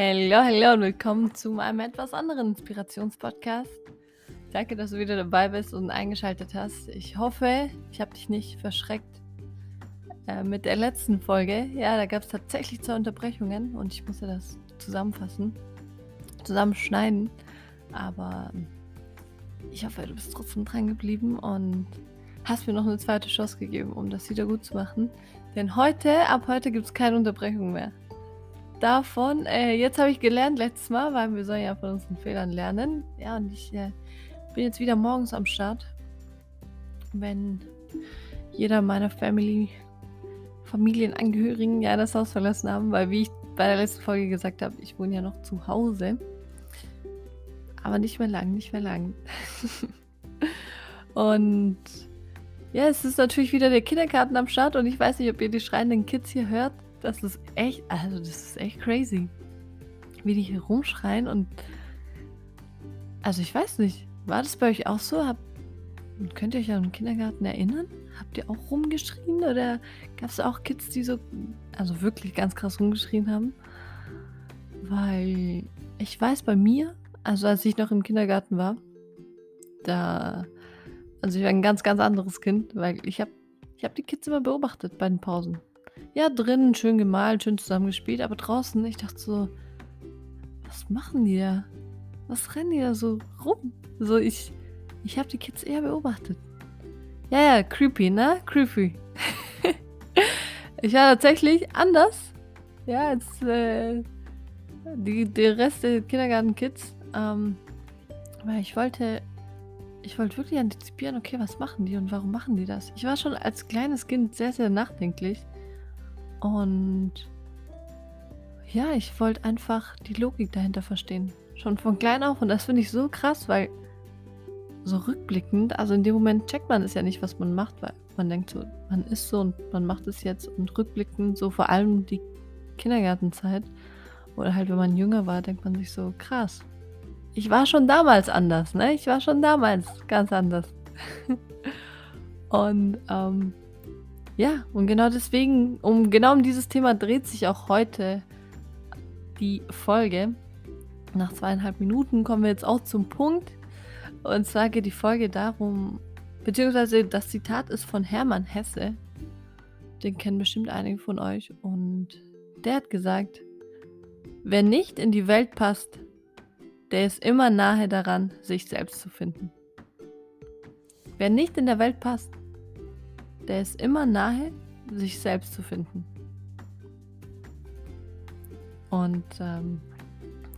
Hallo, 0.00 0.36
hallo 0.44 0.74
und 0.74 0.82
willkommen 0.82 1.34
zu 1.34 1.50
meinem 1.50 1.80
etwas 1.80 2.14
anderen 2.14 2.50
Inspirationspodcast. 2.50 3.80
Danke, 4.52 4.76
dass 4.76 4.92
du 4.92 4.98
wieder 4.98 5.16
dabei 5.16 5.48
bist 5.48 5.74
und 5.74 5.90
eingeschaltet 5.90 6.54
hast. 6.54 6.88
Ich 6.90 7.16
hoffe, 7.16 7.68
ich 7.90 8.00
habe 8.00 8.14
dich 8.14 8.28
nicht 8.28 8.60
verschreckt 8.60 9.20
äh, 10.28 10.44
mit 10.44 10.66
der 10.66 10.76
letzten 10.76 11.20
Folge. 11.20 11.64
Ja, 11.74 11.96
da 11.96 12.06
gab 12.06 12.22
es 12.22 12.28
tatsächlich 12.28 12.80
zwei 12.80 12.94
Unterbrechungen 12.94 13.74
und 13.74 13.92
ich 13.92 14.06
musste 14.06 14.28
das 14.28 14.56
zusammenfassen, 14.78 15.58
zusammenschneiden. 16.44 17.28
Aber 17.90 18.52
ich 19.72 19.84
hoffe, 19.84 20.06
du 20.06 20.14
bist 20.14 20.32
trotzdem 20.32 20.64
dran 20.64 20.86
geblieben 20.86 21.40
und 21.40 21.88
hast 22.44 22.68
mir 22.68 22.72
noch 22.72 22.86
eine 22.86 22.98
zweite 22.98 23.28
Chance 23.28 23.58
gegeben, 23.58 23.94
um 23.94 24.10
das 24.10 24.30
wieder 24.30 24.46
gut 24.46 24.64
zu 24.64 24.74
machen. 24.74 25.10
Denn 25.56 25.74
heute, 25.74 26.20
ab 26.28 26.46
heute 26.46 26.70
gibt 26.70 26.84
es 26.84 26.94
keine 26.94 27.16
Unterbrechung 27.16 27.72
mehr. 27.72 27.90
Davon, 28.80 29.44
äh, 29.46 29.72
jetzt 29.72 29.98
habe 29.98 30.10
ich 30.10 30.20
gelernt 30.20 30.58
letztes 30.58 30.88
Mal, 30.88 31.12
weil 31.12 31.34
wir 31.34 31.44
sollen 31.44 31.62
ja 31.62 31.74
von 31.74 31.94
unseren 31.94 32.16
Fehlern 32.16 32.52
lernen. 32.52 33.02
Ja, 33.18 33.36
und 33.36 33.52
ich 33.52 33.74
äh, 33.74 33.90
bin 34.54 34.64
jetzt 34.64 34.78
wieder 34.78 34.94
morgens 34.94 35.34
am 35.34 35.46
Start. 35.46 35.86
Wenn 37.12 37.60
jeder 38.52 38.80
meiner 38.80 39.10
Family, 39.10 39.70
Familienangehörigen 40.64 41.82
ja 41.82 41.96
das 41.96 42.14
Haus 42.14 42.32
verlassen 42.32 42.70
haben, 42.70 42.92
weil 42.92 43.10
wie 43.10 43.22
ich 43.22 43.30
bei 43.56 43.66
der 43.66 43.78
letzten 43.78 44.02
Folge 44.02 44.28
gesagt 44.28 44.62
habe, 44.62 44.76
ich 44.80 44.96
wohne 44.98 45.16
ja 45.16 45.22
noch 45.22 45.42
zu 45.42 45.66
Hause. 45.66 46.18
Aber 47.82 47.98
nicht 47.98 48.20
mehr 48.20 48.28
lang, 48.28 48.54
nicht 48.54 48.72
mehr 48.72 48.82
lang. 48.82 49.14
und 51.14 51.78
ja, 52.72 52.86
es 52.86 53.04
ist 53.04 53.18
natürlich 53.18 53.52
wieder 53.52 53.70
der 53.70 53.80
Kindergarten 53.80 54.36
am 54.36 54.46
Start 54.46 54.76
und 54.76 54.86
ich 54.86 55.00
weiß 55.00 55.18
nicht, 55.18 55.30
ob 55.30 55.40
ihr 55.40 55.48
die 55.48 55.58
schreienden 55.58 56.06
Kids 56.06 56.30
hier 56.30 56.48
hört. 56.48 56.72
Das 57.00 57.22
ist 57.22 57.38
echt, 57.54 57.82
also 57.88 58.18
das 58.18 58.28
ist 58.28 58.56
echt 58.58 58.80
crazy. 58.80 59.28
Wie 60.24 60.34
die 60.34 60.42
hier 60.42 60.62
rumschreien 60.62 61.28
und. 61.28 61.46
Also 63.22 63.42
ich 63.42 63.54
weiß 63.54 63.78
nicht, 63.78 64.06
war 64.26 64.42
das 64.42 64.56
bei 64.56 64.70
euch 64.70 64.86
auch 64.86 64.98
so? 64.98 65.24
Hab, 65.24 65.38
könnt 66.34 66.54
ihr 66.54 66.60
euch 66.60 66.72
an 66.72 66.84
den 66.84 66.92
Kindergarten 66.92 67.44
erinnern? 67.44 67.86
Habt 68.18 68.38
ihr 68.38 68.48
auch 68.48 68.70
rumgeschrien 68.70 69.38
oder 69.38 69.80
gab 70.16 70.30
es 70.30 70.40
auch 70.40 70.62
Kids, 70.62 70.88
die 70.90 71.04
so, 71.04 71.18
also 71.76 72.00
wirklich 72.00 72.34
ganz 72.34 72.54
krass 72.54 72.80
rumgeschrien 72.80 73.30
haben? 73.30 73.54
Weil 74.82 75.64
ich 75.98 76.20
weiß 76.20 76.42
bei 76.42 76.56
mir, 76.56 76.94
also 77.22 77.46
als 77.46 77.64
ich 77.64 77.76
noch 77.76 77.90
im 77.90 78.02
Kindergarten 78.02 78.56
war, 78.56 78.76
da 79.84 80.44
also 81.20 81.38
ich 81.38 81.44
war 81.44 81.50
ein 81.50 81.62
ganz, 81.62 81.82
ganz 81.82 82.00
anderes 82.00 82.40
Kind, 82.40 82.74
weil 82.76 83.00
ich 83.06 83.20
habe 83.20 83.30
ich 83.76 83.84
hab 83.84 83.94
die 83.94 84.02
Kids 84.02 84.26
immer 84.26 84.40
beobachtet 84.40 84.98
bei 84.98 85.08
den 85.08 85.20
Pausen. 85.20 85.58
Ja, 86.18 86.30
drinnen 86.30 86.74
schön 86.74 86.98
gemalt, 86.98 87.44
schön 87.44 87.58
zusammengespielt, 87.58 88.22
aber 88.22 88.34
draußen, 88.34 88.84
ich 88.84 88.96
dachte 88.96 89.20
so, 89.20 89.48
was 90.66 90.90
machen 90.90 91.24
die 91.24 91.38
da? 91.38 91.62
Was 92.26 92.56
rennen 92.56 92.72
die 92.72 92.80
da 92.80 92.92
so 92.92 93.20
rum? 93.44 93.72
So, 94.00 94.16
ich, 94.16 94.52
ich 95.04 95.16
habe 95.16 95.28
die 95.28 95.38
Kids 95.38 95.62
eher 95.62 95.80
beobachtet. 95.80 96.36
Ja, 97.30 97.38
ja, 97.38 97.62
creepy, 97.62 98.10
ne? 98.10 98.40
Creepy. 98.46 98.96
ich 100.82 100.92
war 100.92 101.12
tatsächlich 101.12 101.72
anders, 101.76 102.18
ja, 102.86 103.10
als 103.10 103.40
äh, 103.42 104.02
die, 104.96 105.24
der 105.24 105.56
Rest 105.56 105.84
der 105.84 106.00
Kindergarten-Kids. 106.00 106.96
Ähm, 107.14 107.56
weil 108.44 108.58
ich 108.58 108.74
wollte 108.74 109.22
ich 110.02 110.18
wollte 110.18 110.36
wirklich 110.36 110.58
antizipieren, 110.58 111.16
okay, 111.16 111.38
was 111.38 111.60
machen 111.60 111.86
die 111.86 111.96
und 111.96 112.10
warum 112.10 112.32
machen 112.32 112.56
die 112.56 112.64
das? 112.64 112.92
Ich 112.96 113.04
war 113.04 113.16
schon 113.16 113.34
als 113.34 113.68
kleines 113.68 114.08
Kind 114.08 114.34
sehr, 114.34 114.52
sehr 114.52 114.68
nachdenklich. 114.68 115.46
Und 116.40 117.12
ja, 118.72 118.92
ich 118.92 119.18
wollte 119.18 119.44
einfach 119.44 119.96
die 119.96 120.14
Logik 120.14 120.52
dahinter 120.52 120.82
verstehen. 120.82 121.32
Schon 121.54 121.78
von 121.78 121.98
klein 121.98 122.22
auf. 122.22 122.42
Und 122.42 122.48
das 122.48 122.66
finde 122.66 122.82
ich 122.82 122.90
so 122.90 123.08
krass, 123.08 123.48
weil 123.48 123.68
so 124.84 124.98
rückblickend, 124.98 125.78
also 125.78 125.94
in 125.94 126.02
dem 126.02 126.14
Moment 126.14 126.46
checkt 126.46 126.68
man 126.68 126.82
es 126.82 126.94
ja 126.94 127.02
nicht, 127.02 127.22
was 127.22 127.38
man 127.38 127.54
macht, 127.54 127.82
weil 127.82 127.92
man 128.16 128.28
denkt 128.28 128.50
so, 128.50 128.64
man 128.90 129.04
ist 129.04 129.28
so 129.28 129.40
und 129.40 129.54
man 129.72 129.84
macht 129.84 130.06
es 130.06 130.22
jetzt. 130.22 130.48
Und 130.48 130.76
rückblickend, 130.76 131.38
so 131.38 131.50
vor 131.50 131.68
allem 131.70 132.06
die 132.06 132.20
Kindergartenzeit 132.76 133.64
oder 134.36 134.54
halt, 134.54 134.68
wenn 134.68 134.76
man 134.76 134.96
jünger 134.96 135.26
war, 135.26 135.42
denkt 135.42 135.64
man 135.64 135.74
sich 135.74 135.92
so, 135.92 136.14
krass, 136.16 136.60
ich 137.34 137.50
war 137.50 137.66
schon 137.66 137.86
damals 137.86 138.28
anders, 138.28 138.74
ne? 138.74 138.92
Ich 138.94 139.06
war 139.06 139.20
schon 139.20 139.42
damals 139.42 139.86
ganz 140.06 140.32
anders. 140.32 140.72
und 142.48 142.98
ähm, 143.08 143.52
ja, 144.38 144.64
und 144.72 144.86
genau 144.86 145.10
deswegen, 145.10 145.78
um 145.78 146.10
genau 146.10 146.32
um 146.32 146.44
dieses 146.44 146.68
Thema 146.68 146.94
dreht 146.94 147.26
sich 147.26 147.48
auch 147.48 147.68
heute 147.68 148.22
die 149.40 149.62
Folge. 149.68 150.32
Nach 151.12 151.32
zweieinhalb 151.32 151.80
Minuten 151.80 152.22
kommen 152.22 152.44
wir 152.44 152.50
jetzt 152.50 152.64
auch 152.64 152.78
zum 152.78 153.08
Punkt. 153.08 153.50
Und 154.22 154.46
zwar 154.46 154.68
geht 154.68 154.86
die 154.86 154.92
Folge 154.92 155.28
darum, 155.28 155.98
beziehungsweise 156.44 157.04
das 157.04 157.30
Zitat 157.30 157.68
ist 157.68 157.84
von 157.84 158.04
Hermann 158.04 158.44
Hesse. 158.44 158.94
Den 160.04 160.16
kennen 160.16 160.38
bestimmt 160.38 160.68
einige 160.68 160.98
von 160.98 161.18
euch. 161.18 161.52
Und 161.62 162.22
der 162.58 162.76
hat 162.76 162.90
gesagt, 162.90 163.42
wer 164.44 164.62
nicht 164.62 165.00
in 165.00 165.10
die 165.10 165.26
Welt 165.26 165.56
passt, 165.56 165.98
der 166.92 167.06
ist 167.06 167.24
immer 167.24 167.50
nahe 167.50 167.88
daran, 167.88 168.32
sich 168.42 168.66
selbst 168.66 169.00
zu 169.00 169.08
finden. 169.08 169.50
Wer 171.16 171.28
nicht 171.28 171.58
in 171.58 171.66
der 171.66 171.80
Welt 171.80 171.98
passt, 171.98 172.37
der 173.48 173.62
ist 173.62 173.80
immer 173.80 174.06
nahe, 174.06 174.52
sich 174.92 175.18
selbst 175.18 175.54
zu 175.54 175.62
finden. 175.62 176.04
Und 178.90 179.24
ähm, 179.40 179.80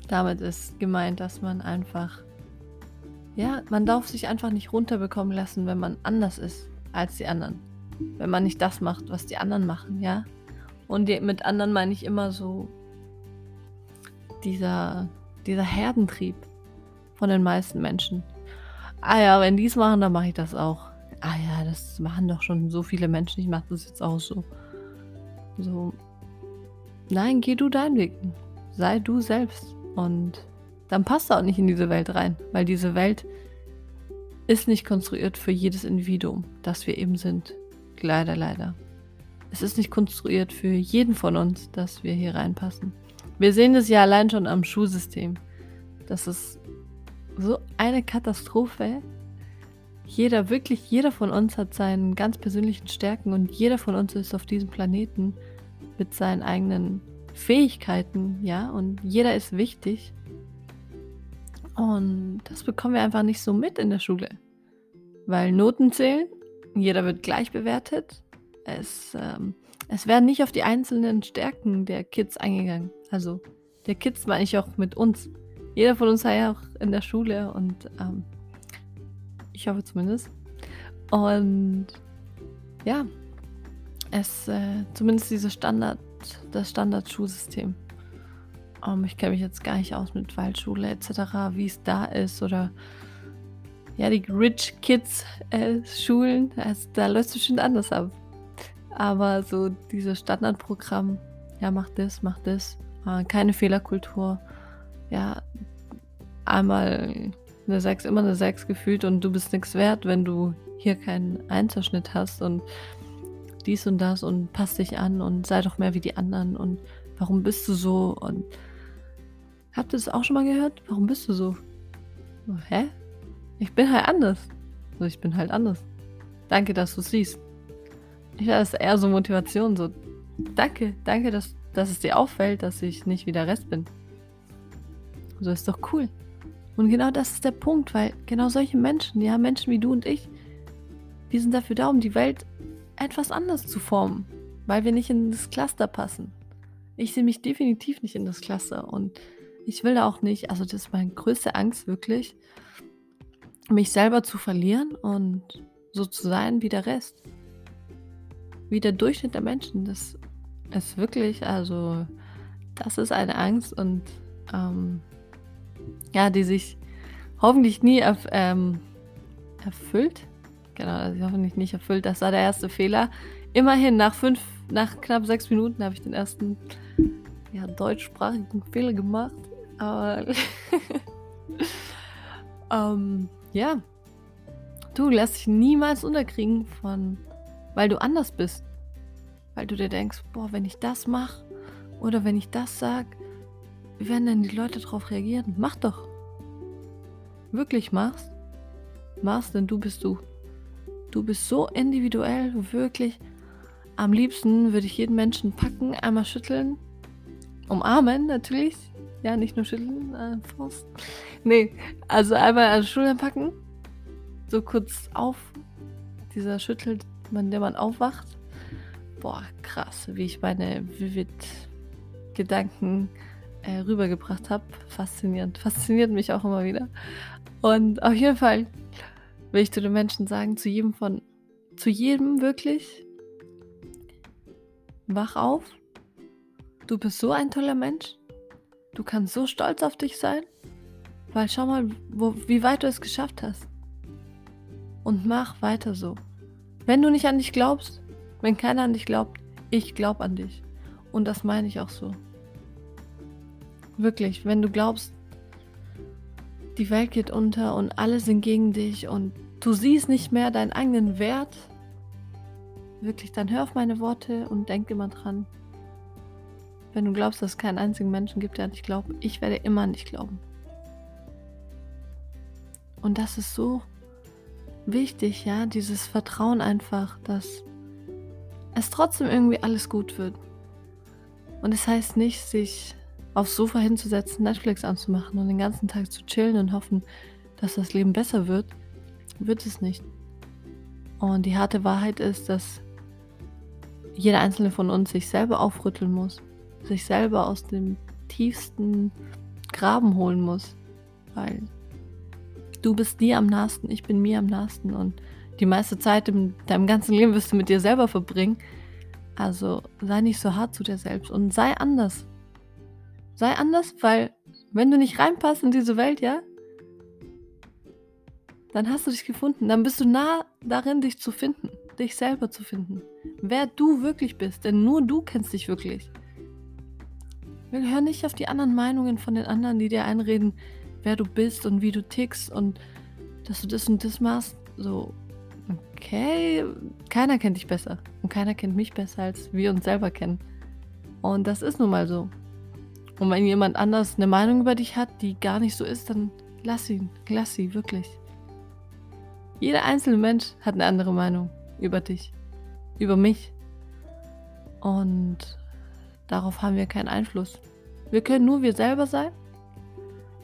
damit 0.09 0.41
ist 0.41 0.79
gemeint, 0.79 1.21
dass 1.21 1.43
man 1.43 1.61
einfach, 1.61 2.21
ja, 3.35 3.63
man 3.71 3.87
darf 3.87 4.07
sich 4.07 4.29
einfach 4.29 4.51
nicht 4.51 4.73
runterbekommen 4.73 5.33
lassen, 5.33 5.67
wenn 5.67 5.79
man 5.79 5.97
anders 6.03 6.39
ist 6.39 6.69
als 6.93 7.17
die 7.17 7.27
anderen. 7.27 7.59
Wenn 8.19 8.31
man 8.31 8.45
nicht 8.45 8.61
das 8.61 8.81
macht, 8.81 9.09
was 9.09 9.27
die 9.27 9.37
anderen 9.37 9.67
machen, 9.67 10.01
ja. 10.01 10.25
Und 10.89 11.07
die, 11.09 11.21
mit 11.21 11.45
anderen 11.45 11.73
meine 11.73 11.93
ich 11.93 12.05
immer 12.05 12.33
so 12.33 12.69
dieser 14.45 15.09
dieser 15.47 15.63
Herdentrieb 15.63 16.35
von 17.15 17.29
den 17.29 17.43
meisten 17.43 17.81
Menschen. 17.81 18.23
Ah 19.01 19.21
ja, 19.21 19.41
wenn 19.41 19.57
die 19.57 19.67
es 19.67 19.77
machen, 19.77 20.01
dann 20.01 20.13
mache 20.13 20.29
ich 20.29 20.35
das 20.35 20.55
auch. 20.55 20.90
Ah 21.21 21.37
ja, 21.37 21.65
das 21.65 21.99
machen 21.99 22.29
doch 22.29 22.43
schon 22.43 22.71
so 22.71 22.83
viele 22.83 23.09
Menschen. 23.09 23.41
Ich 23.41 23.49
mache 23.49 23.65
das 23.71 23.87
jetzt 23.87 24.03
auch 24.03 24.21
so. 24.21 24.45
So. 25.59 25.93
Nein, 27.11 27.41
geh 27.41 27.55
du 27.55 27.69
deinen 27.69 27.97
Weg. 27.97 28.13
Sei 28.73 28.99
du 28.99 29.21
selbst. 29.21 29.75
Und 29.97 30.45
dann 30.89 31.05
passt 31.05 31.31
du 31.31 31.35
auch 31.35 31.43
nicht 31.43 31.59
in 31.59 31.67
diese 31.67 31.89
Welt 31.89 32.15
rein. 32.15 32.37
Weil 32.53 32.65
diese 32.65 32.95
Welt 32.95 33.27
ist 34.47 34.67
nicht 34.67 34.85
konstruiert 34.85 35.37
für 35.37 35.53
jedes 35.53 35.85
Individuum, 35.85 36.45
das 36.63 36.87
wir 36.87 36.99
eben 36.99 37.17
sind. 37.17 37.55
Leider, 38.01 38.35
leider. 38.35 38.75
Es 39.51 39.63
ist 39.63 39.77
nicht 39.77 39.91
konstruiert 39.91 40.53
für 40.53 40.69
jeden 40.73 41.15
von 41.15 41.37
uns, 41.37 41.71
dass 41.71 42.03
wir 42.03 42.15
hier 42.15 42.35
reinpassen. 42.35 42.93
Wir 43.39 43.53
sehen 43.53 43.75
es 43.75 43.89
ja 43.89 44.03
allein 44.03 44.31
schon 44.31 44.47
am 44.47 44.65
Schulsystem. 44.65 45.35
Das 46.07 46.27
ist 46.27 46.59
so 47.37 47.59
eine 47.77 48.03
Katastrophe. 48.03 49.03
Jeder, 50.11 50.51
wirklich 50.51 50.91
jeder 50.91 51.13
von 51.13 51.31
uns 51.31 51.57
hat 51.57 51.73
seinen 51.73 52.17
ganz 52.17 52.37
persönlichen 52.37 52.89
Stärken 52.89 53.33
und 53.33 53.53
jeder 53.53 53.79
von 53.79 53.95
uns 53.95 54.17
ist 54.17 54.35
auf 54.35 54.45
diesem 54.45 54.69
Planeten 54.69 55.35
mit 55.99 56.15
seinen 56.15 56.43
eigenen 56.43 57.01
Fähigkeiten, 57.33 58.41
ja, 58.43 58.71
und 58.71 58.99
jeder 59.05 59.37
ist 59.37 59.57
wichtig. 59.57 60.13
Und 61.77 62.41
das 62.43 62.65
bekommen 62.65 62.95
wir 62.95 63.03
einfach 63.03 63.23
nicht 63.23 63.41
so 63.41 63.53
mit 63.53 63.79
in 63.79 63.89
der 63.89 64.01
Schule. 64.01 64.31
Weil 65.27 65.53
Noten 65.53 65.93
zählen, 65.93 66.27
jeder 66.75 67.05
wird 67.05 67.23
gleich 67.23 67.53
bewertet. 67.53 68.25
Es, 68.65 69.17
ähm, 69.17 69.55
es 69.87 70.09
werden 70.09 70.25
nicht 70.25 70.43
auf 70.43 70.51
die 70.51 70.65
einzelnen 70.65 71.23
Stärken 71.23 71.85
der 71.85 72.03
Kids 72.03 72.37
eingegangen. 72.37 72.91
Also 73.13 73.41
der 73.87 73.95
Kids 73.95 74.27
meine 74.27 74.43
ich 74.43 74.59
auch 74.59 74.77
mit 74.77 74.97
uns. 74.97 75.31
Jeder 75.77 75.95
von 75.95 76.09
uns 76.09 76.25
war 76.25 76.35
ja 76.35 76.51
auch 76.51 76.81
in 76.81 76.91
der 76.91 77.01
Schule 77.01 77.53
und 77.53 77.89
ähm, 78.01 78.25
ich 79.61 79.69
hoffe 79.69 79.85
zumindest. 79.85 80.31
Und 81.11 81.87
ja, 82.85 83.05
es 84.11 84.49
äh, 84.49 84.85
zumindest 84.95 85.31
dieses 85.31 85.53
Standard, 85.53 85.99
das 86.51 86.71
Standardschulsystem. 86.71 87.75
Um, 88.83 88.93
ähm, 88.93 89.05
ich 89.05 89.19
kenne 89.19 89.33
mich 89.33 89.41
jetzt 89.41 89.63
gar 89.63 89.77
nicht 89.77 89.95
aus 89.95 90.15
mit 90.15 90.35
Waldschule 90.37 90.89
etc., 90.89 91.11
wie 91.53 91.67
es 91.67 91.83
da 91.83 92.07
ist 92.07 92.43
oder 92.43 92.71
ja, 93.99 94.09
die 94.09 94.25
Rich 94.31 94.77
Kids 94.81 95.27
äh, 95.51 95.85
Schulen, 95.85 96.51
also, 96.57 96.89
da 96.95 97.07
läuft 97.07 97.29
es 97.29 97.35
bestimmt 97.35 97.61
anders 97.61 97.93
ab. 97.93 98.11
Aber 98.97 99.43
so 99.43 99.69
dieses 99.69 100.21
Standardprogramm, 100.21 101.19
ja, 101.61 101.71
mach 101.71 101.91
das, 101.91 102.23
mach 102.23 102.39
das, 102.39 102.79
äh, 103.07 103.25
keine 103.25 103.53
Fehlerkultur. 103.53 104.41
Ja, 105.11 105.43
einmal 106.47 107.33
eine 107.67 107.81
6, 107.81 108.05
immer 108.05 108.21
eine 108.21 108.35
6 108.35 108.67
gefühlt 108.67 109.05
und 109.05 109.21
du 109.21 109.31
bist 109.31 109.53
nichts 109.53 109.75
wert, 109.75 110.05
wenn 110.05 110.25
du 110.25 110.55
hier 110.79 110.97
keinen 110.97 111.49
Einzelschnitt 111.51 112.15
hast 112.15 112.43
und 112.43 112.63
dies 113.67 113.87
und 113.87 113.99
das 113.99 114.23
und 114.23 114.53
passt 114.53 114.79
dich 114.79 114.99
an 114.99 115.21
und 115.21 115.47
sei 115.47 115.61
doch 115.61 115.79
mehr 115.79 115.95
wie 115.95 116.01
die 116.01 116.17
anderen 116.17 116.57
und 116.57 116.81
warum 117.19 117.43
bist 117.43 117.69
du 117.69 117.75
so 117.75 118.17
und 118.19 118.45
Habt 119.73 119.93
ihr 119.93 119.99
das 119.99 120.09
auch 120.09 120.25
schon 120.25 120.35
mal 120.35 120.45
gehört? 120.45 120.83
Warum 120.89 121.07
bist 121.07 121.29
du 121.29 121.33
so? 121.33 121.57
hä? 122.69 122.89
Ich 123.61 123.73
bin 123.73 123.93
halt 123.93 124.09
anders. 124.09 124.39
So, 124.99 125.05
ich 125.05 125.21
bin 125.21 125.37
halt 125.37 125.51
anders. 125.51 125.85
Danke, 126.49 126.75
dass 126.75 126.95
du 126.95 127.01
es 127.01 127.11
siehst. 127.11 127.39
Ich 128.39 128.47
wäre 128.47 128.59
das 128.59 128.75
eher 128.75 128.99
so 128.99 129.09
Motivation, 129.09 129.77
so 129.77 129.91
danke, 130.55 130.95
danke, 131.05 131.31
dass, 131.31 131.55
dass 131.75 131.91
es 131.91 132.01
dir 132.01 132.17
auffällt, 132.19 132.63
dass 132.63 132.83
ich 132.83 133.07
nicht 133.07 133.27
wie 133.27 133.33
der 133.33 133.47
Rest 133.47 133.69
bin. 133.71 133.85
So 135.41 135.51
ist 135.51 135.69
doch 135.69 135.79
cool. 135.93 136.09
Und 136.81 136.89
genau 136.89 137.11
das 137.11 137.33
ist 137.33 137.45
der 137.45 137.51
Punkt, 137.51 137.93
weil 137.93 138.15
genau 138.25 138.49
solche 138.49 138.79
Menschen, 138.79 139.21
ja, 139.21 139.37
Menschen 139.37 139.71
wie 139.71 139.79
du 139.79 139.93
und 139.93 140.07
ich, 140.07 140.31
die 141.31 141.39
sind 141.39 141.53
dafür 141.53 141.77
da, 141.77 141.89
um 141.89 142.01
die 142.01 142.15
Welt 142.15 142.47
etwas 142.97 143.31
anders 143.31 143.67
zu 143.67 143.79
formen, 143.79 144.25
weil 144.67 144.83
wir 144.83 144.91
nicht 144.91 145.11
in 145.11 145.31
das 145.31 145.51
Cluster 145.51 145.87
passen. 145.87 146.33
Ich 146.97 147.13
sehe 147.13 147.23
mich 147.23 147.43
definitiv 147.43 148.01
nicht 148.01 148.15
in 148.15 148.25
das 148.25 148.41
Cluster 148.41 148.91
und 148.91 149.21
ich 149.67 149.85
will 149.85 149.95
da 149.95 150.09
auch 150.09 150.23
nicht, 150.23 150.49
also 150.49 150.65
das 150.65 150.73
ist 150.73 150.93
meine 150.95 151.11
größte 151.11 151.55
Angst 151.55 151.87
wirklich, 151.87 152.35
mich 153.69 153.93
selber 153.93 154.23
zu 154.23 154.39
verlieren 154.39 154.95
und 154.95 155.63
so 155.93 156.07
zu 156.07 156.29
sein 156.29 156.63
wie 156.63 156.71
der 156.71 156.87
Rest. 156.87 157.23
Wie 158.71 158.81
der 158.81 158.93
Durchschnitt 158.93 159.35
der 159.35 159.43
Menschen. 159.43 159.85
Das 159.85 160.17
ist 160.73 160.97
wirklich, 160.97 161.47
also 161.47 162.07
das 162.75 162.97
ist 162.97 163.13
eine 163.13 163.35
Angst 163.35 163.75
und 163.75 164.01
ähm, 164.55 165.03
ja, 166.15 166.31
die 166.31 166.45
sich 166.45 166.77
hoffentlich 167.41 167.83
nie 167.83 168.01
erf 168.01 168.27
ähm, 168.33 168.81
erfüllt. 169.65 170.27
Genau, 170.75 170.97
also 170.97 171.25
hoffentlich 171.25 171.57
nicht 171.57 171.73
erfüllt. 171.73 172.07
Das 172.07 172.21
war 172.21 172.31
der 172.31 172.41
erste 172.41 172.69
Fehler. 172.69 173.11
Immerhin, 173.53 173.97
nach 173.97 174.15
fünf, 174.15 174.41
nach 174.71 175.01
knapp 175.01 175.27
sechs 175.27 175.51
Minuten 175.51 175.83
habe 175.83 175.95
ich 175.95 176.03
den 176.03 176.13
ersten 176.13 176.57
ja, 177.53 177.67
deutschsprachigen 177.67 178.63
Fehler 178.73 178.93
gemacht. 178.93 179.35
Aber 179.79 180.27
ähm, 182.73 183.29
ja, 183.53 183.83
du 184.95 185.09
lässt 185.09 185.37
dich 185.37 185.47
niemals 185.47 186.05
unterkriegen 186.05 186.67
von, 186.67 187.19
weil 187.75 187.89
du 187.89 188.01
anders 188.01 188.33
bist. 188.33 188.65
Weil 189.55 189.67
du 189.67 189.77
dir 189.77 189.89
denkst, 189.89 190.23
boah, 190.33 190.53
wenn 190.53 190.65
ich 190.65 190.77
das 190.77 191.07
mache 191.07 191.45
oder 192.01 192.25
wenn 192.25 192.37
ich 192.37 192.49
das 192.51 192.79
sage, 192.79 193.09
wie 194.01 194.09
werden 194.09 194.25
denn 194.25 194.43
die 194.43 194.57
Leute 194.57 194.81
darauf 194.81 195.11
reagieren? 195.11 195.55
Mach 195.59 195.77
doch. 195.77 196.09
Wirklich 197.53 197.93
machst. 197.93 198.33
Machst, 199.21 199.55
denn 199.55 199.67
du 199.67 199.79
bist 199.79 200.03
du. 200.03 200.19
Du 201.11 201.23
bist 201.23 201.47
so 201.47 201.69
individuell, 201.69 202.55
wirklich. 202.73 203.19
Am 203.97 204.15
liebsten 204.15 204.73
würde 204.73 204.87
ich 204.87 204.97
jeden 204.97 205.17
Menschen 205.17 205.53
packen, 205.53 205.95
einmal 205.95 206.25
schütteln, 206.25 206.79
umarmen 207.69 208.27
natürlich. 208.27 208.75
Ja, 209.23 209.37
nicht 209.37 209.57
nur 209.57 209.67
schütteln, 209.67 210.15
äh, 210.15 210.39
Faust. 210.57 210.87
Nee, 211.45 211.75
also 212.09 212.35
einmal 212.35 212.69
an 212.69 212.85
Schultern 212.85 213.19
packen, 213.19 213.53
so 214.49 214.63
kurz 214.63 215.11
auf. 215.13 215.37
Dieser 216.35 216.59
schüttelt, 216.59 217.05
man, 217.31 217.51
der 217.51 217.61
man 217.61 217.77
aufwacht. 217.77 218.29
Boah, 219.21 219.43
krass, 219.61 220.09
wie 220.15 220.25
ich 220.25 220.41
meine 220.41 220.89
Vivid-Gedanken 220.99 223.11
äh, 223.63 223.79
rübergebracht 223.79 224.51
habe. 224.51 224.65
Faszinierend. 224.89 225.59
Fasziniert 225.59 226.11
mich 226.11 226.33
auch 226.33 226.45
immer 226.45 226.65
wieder. 226.65 226.89
Und 227.61 228.03
auf 228.03 228.15
jeden 228.15 228.37
Fall 228.37 228.67
will 229.53 229.63
ich 229.63 229.73
zu 229.73 229.81
den 229.81 229.93
Menschen 229.93 230.27
sagen, 230.27 230.57
zu 230.57 230.69
jedem 230.69 230.93
von, 230.95 231.23
zu 231.77 231.91
jedem 231.91 232.41
wirklich, 232.41 233.05
wach 235.07 235.37
auf. 235.37 235.65
Du 236.87 236.99
bist 236.99 237.19
so 237.19 237.33
ein 237.33 237.51
toller 237.51 237.75
Mensch. 237.75 238.17
Du 238.95 239.05
kannst 239.05 239.35
so 239.35 239.47
stolz 239.47 239.83
auf 239.83 239.97
dich 239.97 240.19
sein. 240.19 240.43
Weil 241.33 241.49
schau 241.49 241.67
mal, 241.67 241.89
wo, 242.11 242.35
wie 242.49 242.63
weit 242.63 242.83
du 242.83 242.89
es 242.89 243.01
geschafft 243.01 243.43
hast. 243.43 243.69
Und 245.05 245.27
mach 245.27 245.63
weiter 245.63 245.95
so. 245.95 246.17
Wenn 246.87 247.03
du 247.03 247.11
nicht 247.11 247.27
an 247.27 247.39
dich 247.39 247.53
glaubst, 247.53 248.03
wenn 248.41 248.57
keiner 248.57 248.83
an 248.83 248.93
dich 248.93 249.07
glaubt, 249.07 249.39
ich 249.71 249.95
glaube 249.95 250.25
an 250.25 250.37
dich. 250.37 250.63
Und 251.13 251.25
das 251.27 251.45
meine 251.45 251.69
ich 251.69 251.79
auch 251.79 251.89
so. 251.89 252.13
Wirklich, 253.97 254.45
wenn 254.45 254.63
du 254.63 254.71
glaubst, 254.71 255.13
die 256.79 256.91
Welt 256.91 257.11
geht 257.11 257.31
unter 257.31 257.75
und 257.75 257.99
alle 257.99 258.21
sind 258.21 258.41
gegen 258.41 258.73
dich 258.73 259.09
und 259.09 259.33
du 259.61 259.73
siehst 259.73 260.09
nicht 260.09 260.33
mehr 260.33 260.51
deinen 260.51 260.73
eigenen 260.73 261.19
Wert, 261.19 261.57
wirklich, 263.01 263.33
dann 263.33 263.51
hör 263.51 263.63
auf 263.63 263.75
meine 263.75 264.01
Worte 264.01 264.49
und 264.49 264.69
denk 264.69 264.91
immer 264.91 265.09
dran. 265.09 265.47
Wenn 266.93 267.05
du 267.05 267.13
glaubst, 267.13 267.43
dass 267.43 267.53
es 267.53 267.59
keinen 267.59 267.79
einzigen 267.79 268.11
Menschen 268.11 268.41
gibt, 268.41 268.59
der 268.59 268.65
an 268.65 268.71
dich 268.73 268.83
glaubt, 268.83 269.11
ich 269.21 269.41
werde 269.41 269.57
immer 269.57 269.83
an 269.83 269.93
dich 269.93 270.07
glauben. 270.07 270.39
Und 273.01 273.19
das 273.19 273.39
ist 273.39 273.55
so 273.55 273.83
wichtig, 274.87 275.45
ja, 275.45 275.67
dieses 275.67 276.07
Vertrauen 276.07 276.61
einfach, 276.61 277.19
dass 277.25 277.63
es 278.75 278.91
trotzdem 278.91 279.29
irgendwie 279.29 279.63
alles 279.63 279.89
gut 279.89 280.19
wird. 280.19 280.35
Und 281.63 281.73
es 281.73 281.85
das 281.85 281.89
heißt 281.89 282.17
nicht, 282.17 282.41
sich 282.41 282.95
aufs 283.35 283.57
Sofa 283.57 283.79
hinzusetzen, 283.79 284.45
Netflix 284.45 284.85
anzumachen 284.85 285.39
und 285.39 285.49
den 285.49 285.59
ganzen 285.59 285.89
Tag 285.89 286.11
zu 286.11 286.25
chillen 286.27 286.57
und 286.57 286.73
hoffen, 286.73 287.03
dass 287.61 287.75
das 287.75 287.93
Leben 287.93 288.13
besser 288.13 288.49
wird, 288.49 288.67
wird 289.39 289.65
es 289.67 289.81
nicht. 289.81 290.03
Und 291.19 291.47
die 291.47 291.57
harte 291.57 291.85
Wahrheit 291.85 292.19
ist, 292.19 292.49
dass 292.49 292.81
jeder 294.15 294.41
einzelne 294.41 294.71
von 294.71 294.91
uns 294.91 295.11
sich 295.11 295.29
selber 295.29 295.61
aufrütteln 295.61 296.13
muss, 296.13 296.43
sich 296.83 297.05
selber 297.05 297.47
aus 297.47 297.65
dem 297.65 297.97
tiefsten 298.29 299.13
Graben 299.73 300.15
holen 300.17 300.41
muss, 300.41 300.75
weil 301.35 301.63
du 302.83 302.95
bist 302.95 303.21
dir 303.21 303.39
am 303.39 303.47
nahesten, 303.47 303.91
ich 303.91 304.03
bin 304.03 304.21
mir 304.21 304.39
am 304.39 304.47
nahesten 304.47 304.95
und 304.95 305.21
die 305.61 305.67
meiste 305.67 305.99
Zeit 305.99 306.29
in 306.29 306.55
deinem 306.67 306.87
ganzen 306.87 307.15
Leben 307.15 307.35
wirst 307.35 307.53
du 307.53 307.57
mit 307.57 307.69
dir 307.69 307.81
selber 307.81 308.09
verbringen. 308.09 308.57
Also 309.37 309.83
sei 310.01 310.23
nicht 310.23 310.41
so 310.41 310.55
hart 310.55 310.75
zu 310.75 310.83
dir 310.83 310.97
selbst 310.97 311.31
und 311.31 311.53
sei 311.53 311.75
anders. 311.77 312.27
Sei 313.41 313.55
anders, 313.55 313.95
weil 314.03 314.35
wenn 314.71 314.91
du 314.91 314.99
nicht 314.99 315.19
reinpasst 315.19 315.63
in 315.63 315.71
diese 315.71 315.97
Welt, 315.97 316.21
ja, 316.21 316.43
dann 318.75 318.91
hast 318.91 319.07
du 319.07 319.11
dich 319.11 319.25
gefunden. 319.25 319.67
Dann 319.67 319.83
bist 319.83 319.99
du 319.99 320.07
nah 320.07 320.45
darin, 320.63 321.01
dich 321.01 321.19
zu 321.19 321.33
finden, 321.33 321.71
dich 321.99 322.17
selber 322.17 322.51
zu 322.51 322.63
finden. 322.63 323.01
Wer 323.41 323.67
du 323.67 324.03
wirklich 324.03 324.37
bist, 324.37 324.67
denn 324.67 324.85
nur 324.85 325.01
du 325.01 325.23
kennst 325.23 325.55
dich 325.55 325.69
wirklich. 325.69 326.13
Wir 327.71 327.81
hören 327.91 328.05
nicht 328.05 328.27
auf 328.27 328.35
die 328.35 328.47
anderen 328.47 328.75
Meinungen 328.75 329.17
von 329.17 329.35
den 329.35 329.47
anderen, 329.47 329.79
die 329.79 329.89
dir 329.89 330.05
einreden, 330.05 330.53
wer 331.03 331.17
du 331.17 331.25
bist 331.25 331.65
und 331.65 331.81
wie 331.81 331.93
du 331.93 332.07
tickst 332.07 332.53
und 332.53 332.79
dass 333.49 333.63
du 333.63 333.69
das 333.69 333.89
und 333.89 334.05
das 334.05 334.21
machst. 334.21 334.59
So, 334.77 335.15
okay, 335.97 336.67
keiner 337.09 337.39
kennt 337.39 337.57
dich 337.57 337.67
besser 337.67 338.01
und 338.21 338.29
keiner 338.29 338.55
kennt 338.55 338.77
mich 338.77 338.93
besser, 338.93 339.23
als 339.23 339.51
wir 339.55 339.71
uns 339.71 339.87
selber 339.87 340.11
kennen. 340.11 340.41
Und 341.23 341.47
das 341.47 341.63
ist 341.63 341.79
nun 341.79 341.89
mal 341.89 342.07
so. 342.07 342.29
Und 343.21 343.31
wenn 343.31 343.45
jemand 343.45 343.77
anders 343.77 344.15
eine 344.17 344.27
Meinung 344.27 344.63
über 344.63 344.75
dich 344.75 344.97
hat, 344.97 345.21
die 345.21 345.39
gar 345.39 345.61
nicht 345.61 345.77
so 345.77 345.85
ist, 345.85 346.09
dann 346.09 346.31
lass 346.65 346.89
ihn, 346.89 347.11
lass 347.29 347.55
sie, 347.55 347.75
wirklich. 347.75 348.09
Jeder 349.61 349.85
einzelne 349.85 350.17
Mensch 350.17 350.55
hat 350.63 350.75
eine 350.75 350.87
andere 350.87 351.13
Meinung 351.13 351.51
über 351.79 352.01
dich, 352.01 352.33
über 352.99 353.17
mich. 353.17 353.53
Und 354.81 355.37
darauf 356.29 356.63
haben 356.63 356.77
wir 356.77 356.87
keinen 356.87 357.09
Einfluss. 357.09 357.61
Wir 358.11 358.23
können 358.23 358.47
nur 358.47 358.63
wir 358.63 358.73
selber 358.73 359.07
sein. 359.07 359.33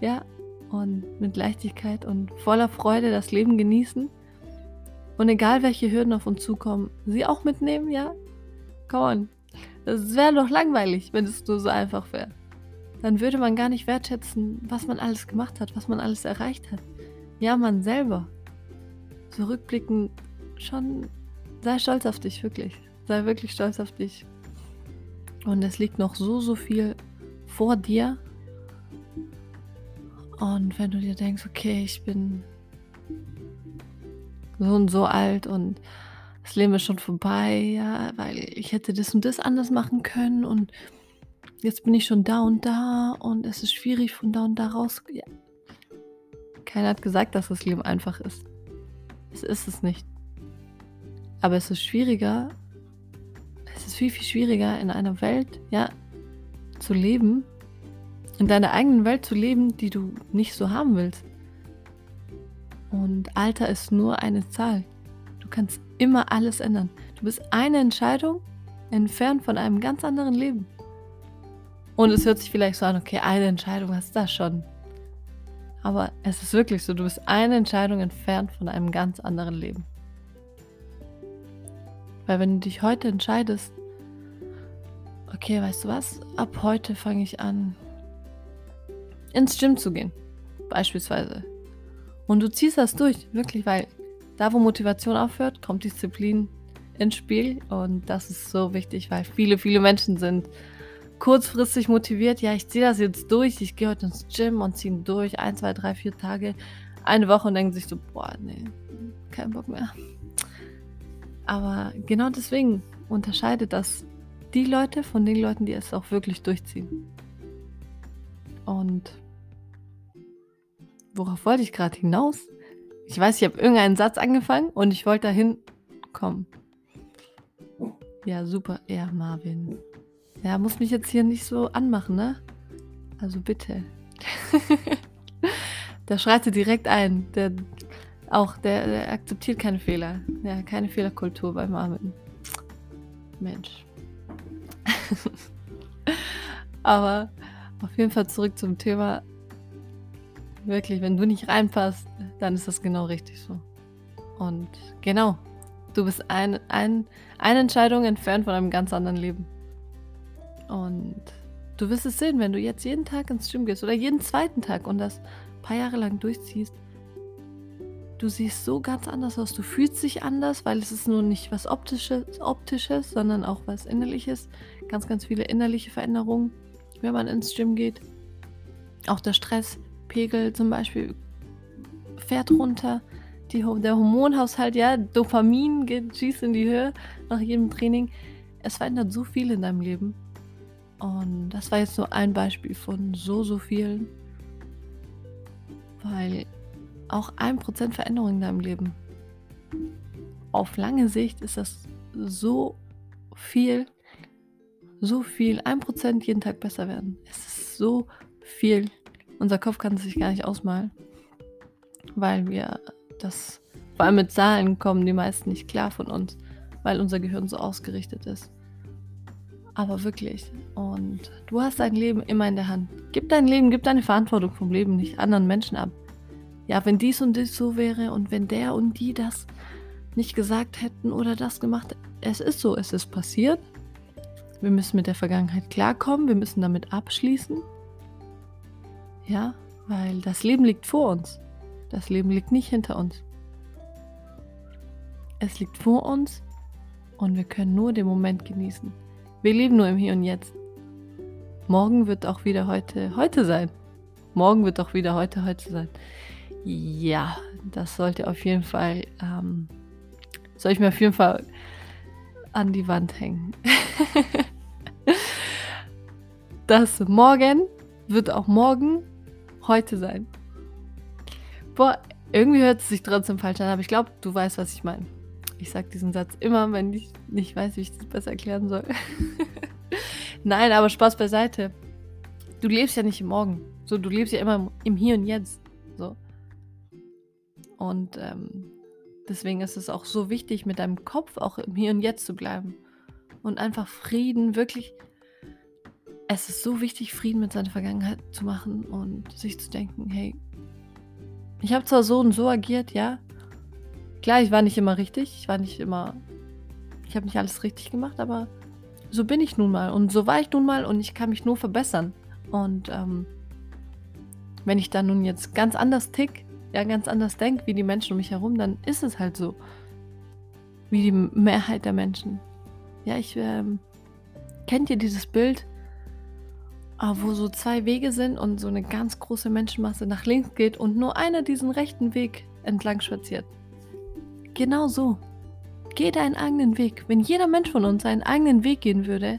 Ja, 0.02 0.23
und 0.71 1.18
mit 1.18 1.35
Leichtigkeit 1.35 2.04
und 2.04 2.30
voller 2.42 2.68
Freude 2.68 3.11
das 3.11 3.33
Leben 3.33 3.56
genießen. 3.56 4.11
Und 5.16 5.28
egal 5.30 5.62
welche 5.62 5.90
Hürden 5.90 6.12
auf 6.12 6.26
uns 6.26 6.45
zukommen, 6.45 6.90
sie 7.06 7.25
auch 7.25 7.42
mitnehmen, 7.42 7.90
ja? 7.90 8.12
Come 8.88 9.02
on. 9.02 9.28
Es 9.87 10.14
wäre 10.14 10.35
doch 10.35 10.50
langweilig, 10.50 11.14
wenn 11.14 11.25
es 11.25 11.47
nur 11.47 11.59
so 11.59 11.71
einfach 11.71 12.12
wäre 12.12 12.33
dann 13.02 13.20
würde 13.20 13.38
man 13.38 13.56
gar 13.56 13.68
nicht 13.68 13.86
wertschätzen, 13.86 14.60
was 14.68 14.86
man 14.86 14.98
alles 14.98 15.26
gemacht 15.26 15.60
hat, 15.60 15.76
was 15.76 15.88
man 15.88 16.00
alles 16.00 16.24
erreicht 16.24 16.70
hat. 16.72 16.80
Ja, 17.38 17.56
man 17.56 17.82
selber. 17.82 18.26
Zurückblickend 19.30 20.10
schon, 20.56 21.08
sei 21.60 21.78
stolz 21.78 22.06
auf 22.06 22.18
dich, 22.18 22.42
wirklich. 22.42 22.74
Sei 23.06 23.24
wirklich 23.24 23.52
stolz 23.52 23.78
auf 23.80 23.92
dich. 23.92 24.24
Und 25.44 25.62
es 25.62 25.78
liegt 25.78 25.98
noch 25.98 26.14
so, 26.14 26.40
so 26.40 26.54
viel 26.54 26.96
vor 27.46 27.76
dir. 27.76 28.18
Und 30.40 30.78
wenn 30.78 30.90
du 30.90 30.98
dir 30.98 31.14
denkst, 31.14 31.46
okay, 31.46 31.84
ich 31.84 32.02
bin 32.02 32.42
so 34.58 34.66
und 34.66 34.90
so 34.90 35.04
alt 35.04 35.46
und 35.46 35.80
das 36.42 36.56
Leben 36.56 36.74
ist 36.74 36.82
schon 36.82 36.98
vorbei, 36.98 37.58
ja, 37.58 38.12
weil 38.16 38.38
ich 38.38 38.72
hätte 38.72 38.92
das 38.92 39.14
und 39.14 39.24
das 39.24 39.40
anders 39.40 39.70
machen 39.70 40.02
können 40.02 40.44
und 40.44 40.72
jetzt 41.62 41.84
bin 41.84 41.94
ich 41.94 42.06
schon 42.06 42.25
da 42.25 42.42
und 42.42 42.64
da 42.64 43.16
und 43.18 43.46
es 43.46 43.62
ist 43.62 43.75
schwierig 43.75 44.14
von 44.14 44.32
da 44.32 44.44
und 44.44 44.56
da 44.56 44.68
raus. 44.68 45.02
Ja. 45.10 45.25
Keiner 46.64 46.88
hat 46.88 47.02
gesagt, 47.02 47.34
dass 47.34 47.48
das 47.48 47.64
Leben 47.64 47.82
einfach 47.82 48.20
ist. 48.20 48.44
Es 49.32 49.42
ist 49.42 49.68
es 49.68 49.82
nicht. 49.82 50.06
Aber 51.40 51.56
es 51.56 51.70
ist 51.70 51.82
schwieriger, 51.82 52.48
es 53.75 53.86
ist 53.86 53.96
viel, 53.96 54.10
viel 54.10 54.25
schwieriger 54.25 54.78
in 54.80 54.90
einer 54.90 55.20
Welt, 55.20 55.60
ja, 55.70 55.90
zu 56.78 56.94
leben, 56.94 57.44
in 58.38 58.46
deiner 58.46 58.72
eigenen 58.72 59.04
Welt 59.04 59.25
zu 59.25 59.34
leben, 59.34 59.76
die 59.76 59.90
du 59.90 60.12
nicht 60.32 60.54
so 60.54 60.70
haben 60.70 60.96
willst. 60.96 61.25
Und 62.90 63.36
Alter 63.36 63.68
ist 63.68 63.92
nur 63.92 64.22
eine 64.22 64.48
Zahl. 64.48 64.84
Du 65.40 65.48
kannst 65.48 65.80
immer 65.98 66.32
alles 66.32 66.60
ändern. 66.60 66.90
Du 67.16 67.25
bist 67.25 67.40
eine 67.52 67.78
Entscheidung 67.78 68.40
entfernt 68.90 69.44
von 69.44 69.58
einem 69.58 69.80
ganz 69.80 70.04
anderen 70.04 70.34
Leben. 70.34 70.66
Und 71.96 72.10
es 72.10 72.26
hört 72.26 72.38
sich 72.38 72.50
vielleicht 72.50 72.78
so 72.78 72.86
an, 72.86 72.96
okay, 72.96 73.18
eine 73.18 73.46
Entscheidung 73.46 73.94
hast 73.94 74.14
du 74.14 74.20
das 74.20 74.32
schon. 74.32 74.62
Aber 75.82 76.12
es 76.22 76.42
ist 76.42 76.52
wirklich 76.52 76.82
so, 76.82 76.94
du 76.94 77.04
bist 77.04 77.26
eine 77.26 77.56
Entscheidung 77.56 78.00
entfernt 78.00 78.52
von 78.52 78.68
einem 78.68 78.90
ganz 78.90 79.18
anderen 79.20 79.54
Leben. 79.54 79.84
Weil 82.26 82.40
wenn 82.40 82.60
du 82.60 82.68
dich 82.68 82.82
heute 82.82 83.08
entscheidest, 83.08 83.72
okay, 85.32 85.62
weißt 85.62 85.84
du 85.84 85.88
was, 85.88 86.20
ab 86.36 86.62
heute 86.62 86.94
fange 86.94 87.22
ich 87.22 87.40
an, 87.40 87.76
ins 89.32 89.58
Gym 89.58 89.76
zu 89.76 89.92
gehen, 89.92 90.12
beispielsweise. 90.68 91.44
Und 92.26 92.40
du 92.40 92.50
ziehst 92.50 92.78
das 92.78 92.96
durch, 92.96 93.28
wirklich, 93.32 93.64
weil 93.64 93.86
da, 94.36 94.52
wo 94.52 94.58
Motivation 94.58 95.16
aufhört, 95.16 95.62
kommt 95.62 95.84
Disziplin 95.84 96.48
ins 96.98 97.14
Spiel. 97.14 97.60
Und 97.68 98.10
das 98.10 98.30
ist 98.30 98.50
so 98.50 98.74
wichtig, 98.74 99.10
weil 99.10 99.24
viele, 99.24 99.56
viele 99.56 99.80
Menschen 99.80 100.16
sind 100.16 100.48
kurzfristig 101.18 101.88
motiviert. 101.88 102.40
Ja, 102.40 102.52
ich 102.52 102.68
ziehe 102.68 102.85
das 102.85 102.99
jetzt 102.99 103.30
durch. 103.30 103.61
Ich 103.61 103.76
gehe 103.76 103.88
heute 103.88 104.06
ins 104.06 104.26
Gym 104.28 104.61
und 104.61 104.76
ziehe 104.76 104.94
durch. 104.94 105.38
Ein, 105.38 105.56
zwei, 105.56 105.73
drei, 105.73 105.94
vier 105.94 106.16
Tage, 106.16 106.54
eine 107.04 107.28
Woche 107.28 107.49
und 107.49 107.54
denken 107.54 107.73
sich 107.73 107.87
so, 107.87 107.99
boah, 108.12 108.35
nee, 108.40 108.64
kein 109.30 109.50
Bock 109.50 109.68
mehr. 109.68 109.92
Aber 111.46 111.92
genau 112.06 112.30
deswegen 112.30 112.82
unterscheidet 113.08 113.73
das 113.73 114.04
die 114.54 114.64
Leute 114.64 115.02
von 115.02 115.25
den 115.25 115.37
Leuten, 115.37 115.66
die 115.66 115.73
es 115.73 115.92
auch 115.92 116.11
wirklich 116.11 116.42
durchziehen. 116.42 117.06
Und 118.64 119.12
worauf 121.14 121.44
wollte 121.46 121.62
ich 121.62 121.73
gerade 121.73 121.99
hinaus? 121.99 122.49
Ich 123.06 123.18
weiß, 123.18 123.37
ich 123.37 123.44
habe 123.44 123.61
irgendeinen 123.61 123.96
Satz 123.96 124.18
angefangen 124.18 124.70
und 124.70 124.92
ich 124.92 125.06
wollte 125.06 125.28
dahin 125.28 125.58
kommen. 126.12 126.46
Ja, 128.25 128.44
super. 128.44 128.80
Ja, 128.88 129.06
Marvin. 129.12 129.78
Ja, 130.42 130.58
muss 130.58 130.78
mich 130.78 130.90
jetzt 130.90 131.10
hier 131.10 131.24
nicht 131.24 131.44
so 131.44 131.68
anmachen, 131.72 132.16
ne? 132.16 132.36
Also 133.20 133.40
bitte. 133.40 133.82
der 136.08 136.18
schreitet 136.18 136.54
direkt 136.54 136.88
ein. 136.88 137.26
Der 137.34 137.52
auch, 138.30 138.56
der, 138.56 138.86
der, 138.86 139.12
akzeptiert 139.12 139.58
keine 139.58 139.78
Fehler. 139.78 140.20
Ja, 140.42 140.62
keine 140.62 140.88
Fehlerkultur 140.88 141.54
bei 141.54 141.66
Marvin. 141.66 142.12
Mensch. 143.40 143.84
Aber 146.82 147.30
auf 147.82 147.96
jeden 147.96 148.10
Fall 148.10 148.26
zurück 148.28 148.58
zum 148.58 148.78
Thema. 148.78 149.22
Wirklich, 150.64 151.00
wenn 151.00 151.16
du 151.16 151.26
nicht 151.26 151.48
reinpasst, 151.48 152.08
dann 152.40 152.54
ist 152.54 152.66
das 152.66 152.82
genau 152.82 153.04
richtig 153.04 153.40
so. 153.40 153.60
Und 154.38 154.68
genau, 155.00 155.38
du 155.94 156.04
bist 156.04 156.28
ein, 156.28 156.58
ein, 156.68 157.06
eine 157.38 157.60
Entscheidung 157.60 158.04
entfernt 158.04 158.44
von 158.44 158.54
einem 158.54 158.70
ganz 158.70 158.92
anderen 158.92 159.16
Leben. 159.16 159.46
Und 160.68 161.20
du 161.76 161.90
wirst 161.90 162.06
es 162.06 162.18
sehen, 162.18 162.38
wenn 162.38 162.52
du 162.52 162.58
jetzt 162.58 162.85
jeden 162.85 163.04
Tag 163.04 163.30
ins 163.30 163.50
Gym 163.50 163.66
gehst 163.66 163.82
oder 163.82 163.92
jeden 163.92 164.20
zweiten 164.20 164.62
Tag 164.62 164.87
und 164.87 164.99
das 164.99 165.18
ein 165.18 165.62
paar 165.62 165.76
Jahre 165.76 165.96
lang 165.96 166.18
durchziehst. 166.18 166.75
Du 168.18 168.30
siehst 168.30 168.64
so 168.64 168.80
ganz 168.80 169.08
anders 169.08 169.38
aus. 169.38 169.52
Du 169.52 169.62
fühlst 169.62 170.02
dich 170.02 170.23
anders, 170.23 170.64
weil 170.64 170.78
es 170.78 170.90
ist 170.90 171.06
nur 171.06 171.23
nicht 171.23 171.52
was 171.52 171.66
Optisches, 171.66 172.40
Optisches, 172.40 173.11
sondern 173.11 173.44
auch 173.44 173.61
was 173.66 173.85
Innerliches. 173.85 174.49
Ganz, 174.88 175.06
ganz 175.06 175.26
viele 175.26 175.44
innerliche 175.44 175.90
Veränderungen, 175.90 176.50
wenn 177.02 177.12
man 177.12 177.26
ins 177.26 177.54
Gym 177.54 177.75
geht. 177.75 178.00
Auch 179.06 179.20
der 179.20 179.35
Stresspegel 179.35 180.54
zum 180.54 180.70
Beispiel 180.70 181.14
fährt 182.16 182.50
runter. 182.50 183.02
Die, 183.52 183.64
der 183.78 183.96
Hormonhaushalt, 183.96 184.75
ja, 184.75 184.96
Dopamin 184.96 185.87
geht, 185.87 186.16
schießt 186.16 186.42
in 186.42 186.52
die 186.52 186.64
Höhe 186.64 186.92
nach 187.28 187.40
jedem 187.40 187.70
Training. 187.70 188.11
Es 188.61 188.78
verändert 188.78 189.12
so 189.12 189.25
viel 189.25 189.50
in 189.50 189.62
deinem 189.62 189.80
Leben. 189.80 190.14
Und 190.98 191.50
das 191.50 191.70
war 191.70 191.78
jetzt 191.78 191.98
nur 191.98 192.12
ein 192.12 192.32
Beispiel 192.32 192.74
von 192.74 193.14
so, 193.14 193.42
so 193.42 193.58
vielen. 193.58 194.08
Weil 196.02 196.46
auch 197.08 197.32
ein 197.36 197.58
Prozent 197.58 197.94
Veränderung 197.94 198.30
in 198.30 198.40
deinem 198.40 198.60
Leben, 198.60 198.92
auf 200.52 200.76
lange 200.76 201.08
Sicht 201.08 201.40
ist 201.40 201.56
das 201.56 201.82
so 202.14 202.76
viel, 203.34 203.86
so 205.00 205.22
viel. 205.22 205.60
Ein 205.64 205.80
Prozent 205.80 206.26
jeden 206.26 206.40
Tag 206.40 206.60
besser 206.60 206.88
werden. 206.88 207.18
Es 207.28 207.36
ist 207.38 207.76
so 207.76 208.06
viel. 208.40 208.90
Unser 209.38 209.58
Kopf 209.58 209.78
kann 209.78 209.94
es 209.94 210.02
sich 210.02 210.18
gar 210.18 210.30
nicht 210.30 210.44
ausmalen 210.44 210.90
weil 212.16 212.48
wir 212.48 212.80
das, 213.20 213.60
vor 213.94 214.06
allem 214.06 214.16
mit 214.16 214.32
Zahlen 214.32 214.78
kommen 214.78 215.06
die 215.06 215.12
meisten 215.12 215.50
nicht 215.50 215.68
klar 215.68 215.90
von 215.90 216.06
uns, 216.06 216.36
weil 216.82 217.00
unser 217.00 217.20
Gehirn 217.20 217.48
so 217.48 217.56
ausgerichtet 217.56 218.26
ist. 218.26 218.50
Aber 219.76 220.02
wirklich. 220.04 220.50
Und 220.75 221.30
du 221.47 221.61
hast 221.61 221.80
dein 221.80 221.95
Leben 221.95 222.23
immer 222.23 222.49
in 222.49 222.56
der 222.56 222.66
Hand. 222.66 222.88
Gib 223.12 223.28
dein 223.28 223.47
Leben, 223.47 223.71
gib 223.71 223.83
deine 223.83 224.02
Verantwortung 224.02 224.50
vom 224.52 224.73
Leben 224.73 224.97
nicht 224.97 225.18
anderen 225.18 225.47
Menschen 225.47 225.76
ab. 225.76 225.90
Ja, 226.66 226.85
wenn 226.87 226.97
dies 226.97 227.21
und 227.21 227.37
dies 227.37 227.54
so 227.54 227.76
wäre 227.76 228.11
und 228.12 228.30
wenn 228.30 228.49
der 228.49 228.75
und 228.75 228.99
die 228.99 229.12
das 229.12 229.47
nicht 230.14 230.35
gesagt 230.35 230.80
hätten 230.80 231.12
oder 231.12 231.37
das 231.37 231.61
gemacht, 231.61 231.95
es 232.23 232.40
ist 232.40 232.59
so, 232.61 232.75
es 232.75 232.95
ist 232.95 233.11
passiert. 233.11 233.61
Wir 234.62 234.71
müssen 234.71 234.97
mit 234.97 235.06
der 235.06 235.14
Vergangenheit 235.14 235.68
klarkommen, 235.68 236.26
wir 236.26 236.35
müssen 236.35 236.62
damit 236.62 236.95
abschließen. 236.95 237.59
Ja, 239.26 239.54
weil 239.88 240.23
das 240.23 240.42
Leben 240.42 240.64
liegt 240.64 240.87
vor 240.87 241.11
uns. 241.11 241.38
Das 241.90 242.09
Leben 242.09 242.30
liegt 242.30 242.50
nicht 242.50 242.68
hinter 242.68 242.97
uns. 242.97 243.23
Es 245.38 245.61
liegt 245.61 245.76
vor 245.76 246.06
uns 246.06 246.42
und 247.18 247.37
wir 247.37 247.45
können 247.45 247.75
nur 247.75 247.92
den 247.92 248.06
Moment 248.06 248.47
genießen. 248.47 248.90
Wir 249.46 249.54
leben 249.54 249.76
nur 249.76 249.86
im 249.86 249.96
Hier 249.96 250.12
und 250.12 250.24
Jetzt. 250.24 250.52
Morgen 251.68 252.08
wird 252.08 252.26
auch 252.26 252.44
wieder 252.44 252.66
heute 252.66 253.14
heute 253.14 253.44
sein. 253.44 253.70
Morgen 254.34 254.64
wird 254.64 254.80
auch 254.80 254.92
wieder 254.92 255.14
heute 255.14 255.44
heute 255.44 255.70
sein. 255.70 255.88
Ja, 256.64 257.36
das 257.62 257.94
sollte 257.94 258.26
auf 258.26 258.44
jeden 258.44 258.64
Fall, 258.64 259.06
ähm, 259.22 259.68
soll 260.56 260.72
ich 260.72 260.80
mir 260.80 260.88
auf 260.88 261.00
jeden 261.00 261.12
Fall 261.12 261.46
an 262.50 262.72
die 262.72 262.88
Wand 262.88 263.20
hängen. 263.20 263.54
das 266.66 266.98
Morgen 267.06 267.68
wird 268.08 268.30
auch 268.30 268.48
morgen 268.48 269.04
heute 269.68 269.96
sein. 269.96 270.26
Boah, 271.76 272.02
irgendwie 272.32 272.62
hört 272.62 272.80
es 272.80 272.88
sich 272.88 273.04
trotzdem 273.04 273.38
falsch 273.38 273.60
an, 273.60 273.68
aber 273.68 273.80
ich 273.80 273.86
glaube, 273.86 274.10
du 274.22 274.34
weißt, 274.34 274.58
was 274.58 274.74
ich 274.74 274.82
meine. 274.82 275.06
Ich 275.58 275.70
sage 275.70 275.88
diesen 275.88 276.12
Satz 276.12 276.36
immer, 276.40 276.70
wenn 276.72 276.92
ich 276.92 277.10
nicht 277.28 277.56
weiß, 277.56 277.76
wie 277.76 277.82
ich 277.82 277.96
das 277.96 278.06
besser 278.06 278.32
erklären 278.32 278.68
soll. 278.68 278.84
Nein, 280.44 280.72
aber 280.72 280.88
Spaß 280.88 281.16
beiseite. 281.16 281.72
Du 282.60 282.68
lebst 282.68 282.96
ja 282.96 283.02
nicht 283.02 283.20
im 283.20 283.28
Morgen. 283.28 283.60
So, 283.84 283.98
du 283.98 284.08
lebst 284.08 284.32
ja 284.32 284.40
immer 284.40 284.70
im 284.84 284.96
Hier 284.96 285.14
und 285.14 285.26
Jetzt. 285.26 285.60
So. 285.96 286.16
Und 287.78 288.18
ähm, 288.18 288.70
deswegen 289.28 289.60
ist 289.60 289.76
es 289.76 289.88
auch 289.88 290.04
so 290.04 290.30
wichtig, 290.30 290.66
mit 290.66 290.78
deinem 290.78 291.04
Kopf 291.04 291.36
auch 291.38 291.58
im 291.58 291.75
Hier 291.75 291.90
und 291.90 292.00
Jetzt 292.00 292.26
zu 292.26 292.34
bleiben. 292.34 292.75
Und 293.42 293.58
einfach 293.58 293.88
Frieden, 293.88 294.56
wirklich. 294.56 294.94
Es 296.28 296.48
ist 296.48 296.62
so 296.62 296.80
wichtig, 296.80 297.14
Frieden 297.14 297.40
mit 297.40 297.52
seiner 297.52 297.70
Vergangenheit 297.70 298.18
zu 298.32 298.44
machen 298.44 298.84
und 298.84 299.30
sich 299.32 299.60
zu 299.60 299.70
denken, 299.70 300.10
hey, 300.10 300.34
ich 301.62 301.72
habe 301.72 301.84
zwar 301.84 302.02
so 302.02 302.18
und 302.18 302.32
so 302.32 302.48
agiert, 302.48 302.92
ja. 302.92 303.18
Klar, 304.23 304.42
ich 304.42 304.50
war 304.50 304.62
nicht 304.62 304.78
immer 304.78 304.99
richtig. 304.99 305.37
Ich 305.38 305.49
war 305.49 305.58
nicht 305.58 305.80
immer. 305.80 306.14
Ich 307.08 307.16
habe 307.16 307.26
nicht 307.26 307.37
alles 307.37 307.62
richtig 307.62 307.90
gemacht, 307.90 308.18
aber 308.18 308.49
so 309.11 309.25
bin 309.25 309.40
ich 309.40 309.56
nun 309.56 309.70
mal. 309.70 309.90
Und 309.90 310.12
so 310.12 310.26
war 310.26 310.40
ich 310.40 310.50
nun 310.50 310.66
mal 310.66 310.85
und 310.85 311.00
ich 311.00 311.14
kann 311.14 311.30
mich 311.30 311.44
nur 311.44 311.56
verbessern. 311.56 312.12
Und 312.50 312.88
ähm, 312.92 313.26
wenn 314.64 314.78
ich 314.78 314.90
dann 314.90 315.06
nun 315.06 315.25
jetzt 315.25 315.54
ganz 315.54 315.76
anders 315.76 316.11
tick, 316.11 316.44
ja, 316.73 316.85
ganz 316.85 317.08
anders 317.08 317.37
denke 317.37 317.66
wie 317.66 317.75
die 317.75 317.82
Menschen 317.82 318.12
um 318.12 318.16
mich 318.18 318.32
herum, 318.32 318.58
dann 318.58 318.78
ist 318.85 319.02
es 319.02 319.18
halt 319.18 319.37
so. 319.37 319.54
Wie 320.90 321.02
die 321.02 321.12
Mehrheit 321.12 321.85
der 321.85 321.92
Menschen. 321.92 322.38
Ja, 323.04 323.16
ich. 323.16 323.37
Ähm, 323.37 323.78
kennt 324.66 324.90
ihr 324.90 324.96
dieses 324.96 325.26
Bild? 325.26 325.66
Ah, 326.99 327.14
wo 327.20 327.32
so 327.32 327.49
zwei 327.49 327.85
Wege 327.85 328.11
sind 328.11 328.38
und 328.38 328.58
so 328.58 328.68
eine 328.68 328.82
ganz 328.82 329.18
große 329.18 329.50
Menschenmasse 329.50 330.06
nach 330.06 330.25
links 330.25 330.54
geht 330.54 330.76
und 330.76 330.96
nur 330.96 331.16
einer 331.16 331.42
diesen 331.42 331.70
rechten 331.70 332.14
Weg 332.14 332.46
entlang 332.62 333.00
spaziert. 333.00 333.44
Genau 334.56 334.88
so. 334.88 335.18
Geh 335.94 336.10
deinen 336.10 336.34
eigenen 336.34 336.78
Weg. 336.78 337.04
Wenn 337.08 337.20
jeder 337.20 337.46
Mensch 337.46 337.70
von 337.70 337.84
uns 337.84 338.02
seinen 338.02 338.22
eigenen 338.22 338.64
Weg 338.64 338.80
gehen 338.80 339.06
würde, 339.06 339.38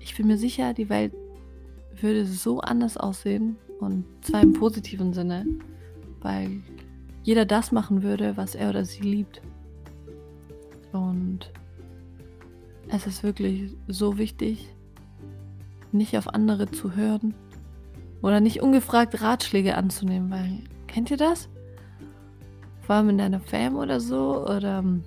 ich 0.00 0.16
bin 0.16 0.26
mir 0.26 0.36
sicher, 0.36 0.74
die 0.74 0.88
Welt 0.88 1.14
würde 2.00 2.26
so 2.26 2.60
anders 2.60 2.96
aussehen 2.96 3.56
und 3.78 4.04
zwar 4.22 4.42
im 4.42 4.52
positiven 4.52 5.12
Sinne, 5.12 5.46
weil 6.20 6.60
jeder 7.22 7.44
das 7.44 7.70
machen 7.70 8.02
würde, 8.02 8.36
was 8.36 8.54
er 8.56 8.70
oder 8.70 8.84
sie 8.84 9.02
liebt. 9.02 9.42
Und 10.92 11.52
es 12.88 13.06
ist 13.06 13.22
wirklich 13.22 13.76
so 13.86 14.18
wichtig, 14.18 14.68
nicht 15.92 16.16
auf 16.18 16.28
andere 16.34 16.70
zu 16.70 16.96
hören, 16.96 17.34
Oder 18.22 18.40
nicht 18.40 18.60
ungefragt 18.60 19.22
Ratschläge 19.22 19.76
anzunehmen, 19.76 20.30
weil, 20.30 20.58
kennt 20.86 21.10
ihr 21.10 21.16
das? 21.16 21.48
Vor 22.90 22.96
allem 22.96 23.10
in 23.10 23.18
deiner 23.18 23.38
Fam 23.38 23.76
oder 23.76 24.00
so 24.00 24.44
oder 24.44 24.80
ähm, 24.80 25.04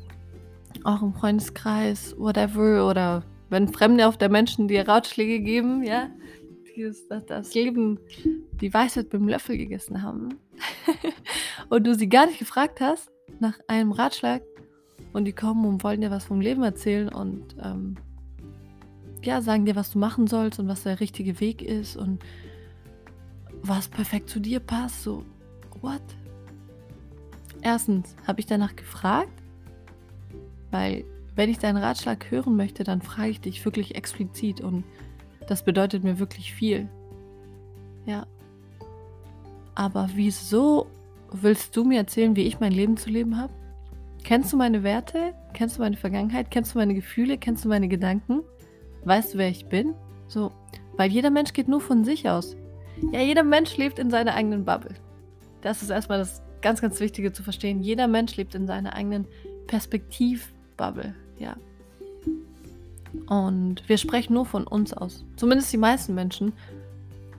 auch 0.85 1.01
im 1.01 1.13
Freundeskreis, 1.13 2.15
whatever, 2.17 2.87
oder 2.89 3.25
wenn 3.49 3.67
Fremde 3.67 4.07
auf 4.07 4.15
der 4.15 4.29
Menschen 4.29 4.69
dir 4.69 4.87
Ratschläge 4.87 5.41
geben, 5.41 5.83
ja, 5.83 6.09
die 6.73 6.89
das 7.27 7.53
Leben, 7.53 7.99
die 8.61 8.73
Weisheit 8.73 9.09
beim 9.09 9.27
Löffel 9.27 9.57
gegessen 9.57 10.01
haben 10.01 10.29
und 11.69 11.85
du 11.85 11.93
sie 11.93 12.07
gar 12.07 12.25
nicht 12.25 12.39
gefragt 12.39 12.79
hast 12.79 13.11
nach 13.41 13.59
einem 13.67 13.91
Ratschlag 13.91 14.43
und 15.11 15.25
die 15.25 15.33
kommen 15.33 15.65
und 15.65 15.83
wollen 15.83 15.99
dir 15.99 16.09
was 16.09 16.23
vom 16.23 16.39
Leben 16.39 16.63
erzählen 16.63 17.09
und 17.09 17.57
ähm, 17.61 17.97
ja, 19.23 19.41
sagen 19.41 19.65
dir, 19.65 19.75
was 19.75 19.91
du 19.91 19.99
machen 19.99 20.27
sollst 20.27 20.57
und 20.57 20.69
was 20.69 20.83
der 20.83 21.01
richtige 21.01 21.41
Weg 21.41 21.61
ist 21.61 21.97
und 21.97 22.23
was 23.61 23.89
perfekt 23.89 24.29
zu 24.29 24.39
dir 24.39 24.61
passt. 24.61 25.03
So, 25.03 25.25
what? 25.81 26.01
Erstens, 27.63 28.15
habe 28.27 28.41
ich 28.41 28.46
danach 28.46 28.75
gefragt? 28.75 29.32
Weil, 30.70 31.05
wenn 31.36 31.50
ich 31.50 31.60
deinen 31.60 31.77
Ratschlag 31.77 32.29
hören 32.29 32.58
möchte, 32.58 32.84
dann 32.84 33.01
frage 33.01 33.29
ich 33.29 33.41
dich 33.41 33.63
wirklich 33.63 33.96
explizit 33.96 34.60
und 34.60 34.84
das 35.48 35.63
bedeutet 35.63 36.03
mir 36.03 36.20
wirklich 36.20 36.53
viel. 36.53 36.89
Ja. 38.05 38.27
Aber 39.75 40.10
wieso 40.13 40.88
willst 41.32 41.75
du 41.75 41.86
mir 41.86 42.00
erzählen, 42.00 42.36
wie 42.36 42.43
ich 42.43 42.60
mein 42.60 42.74
Leben 42.74 42.98
zu 42.98 43.10
leben 43.10 43.38
habe? 43.38 43.53
Kennst 44.24 44.51
du 44.51 44.58
meine 44.58 44.84
Werte? 44.84 45.34
Kennst 45.53 45.77
du 45.77 45.82
meine 45.82 45.98
Vergangenheit? 45.98 46.51
Kennst 46.51 46.75
du 46.75 46.79
meine 46.79 46.93
Gefühle? 46.93 47.38
Kennst 47.38 47.63
du 47.63 47.70
meine 47.70 47.88
Gedanken? 47.88 48.41
Weißt 49.05 49.34
du, 49.34 49.38
wer 49.38 49.50
ich 49.50 49.67
bin? 49.67 49.93
So, 50.27 50.51
weil 50.98 51.12
jeder 51.12 51.29
Mensch 51.29 51.53
geht 51.53 51.67
nur 51.67 51.82
von 51.82 52.03
sich 52.03 52.29
aus. 52.29 52.55
Ja, 53.12 53.22
jeder 53.22 53.43
Mensch 53.43 53.75
lebt 53.77 54.00
in 54.00 54.10
seiner 54.10 54.34
eigenen 54.34 54.65
Bubble. 54.65 54.96
Das 55.62 55.82
ist 55.82 55.89
erstmal 55.89 56.20
das 56.20 56.41
ganz, 56.63 56.82
ganz 56.82 57.00
Wichtige 57.00 57.32
zu 57.32 57.43
verstehen. 57.43 57.82
Jeder 57.82 58.08
Mensch 58.08 58.36
lebt 58.36 58.55
in 58.55 58.65
seiner 58.65 58.93
eigenen 58.93 59.27
Perspektivbubble. 59.67 61.13
Ja. 61.38 61.55
Und 63.27 63.88
wir 63.88 63.98
sprechen 64.00 64.34
nur 64.34 64.46
von 64.46 64.65
uns 64.65 64.93
aus. 64.93 65.24
Zumindest 65.36 65.72
die 65.72 65.77
meisten 65.77 66.15
Menschen, 66.15 66.53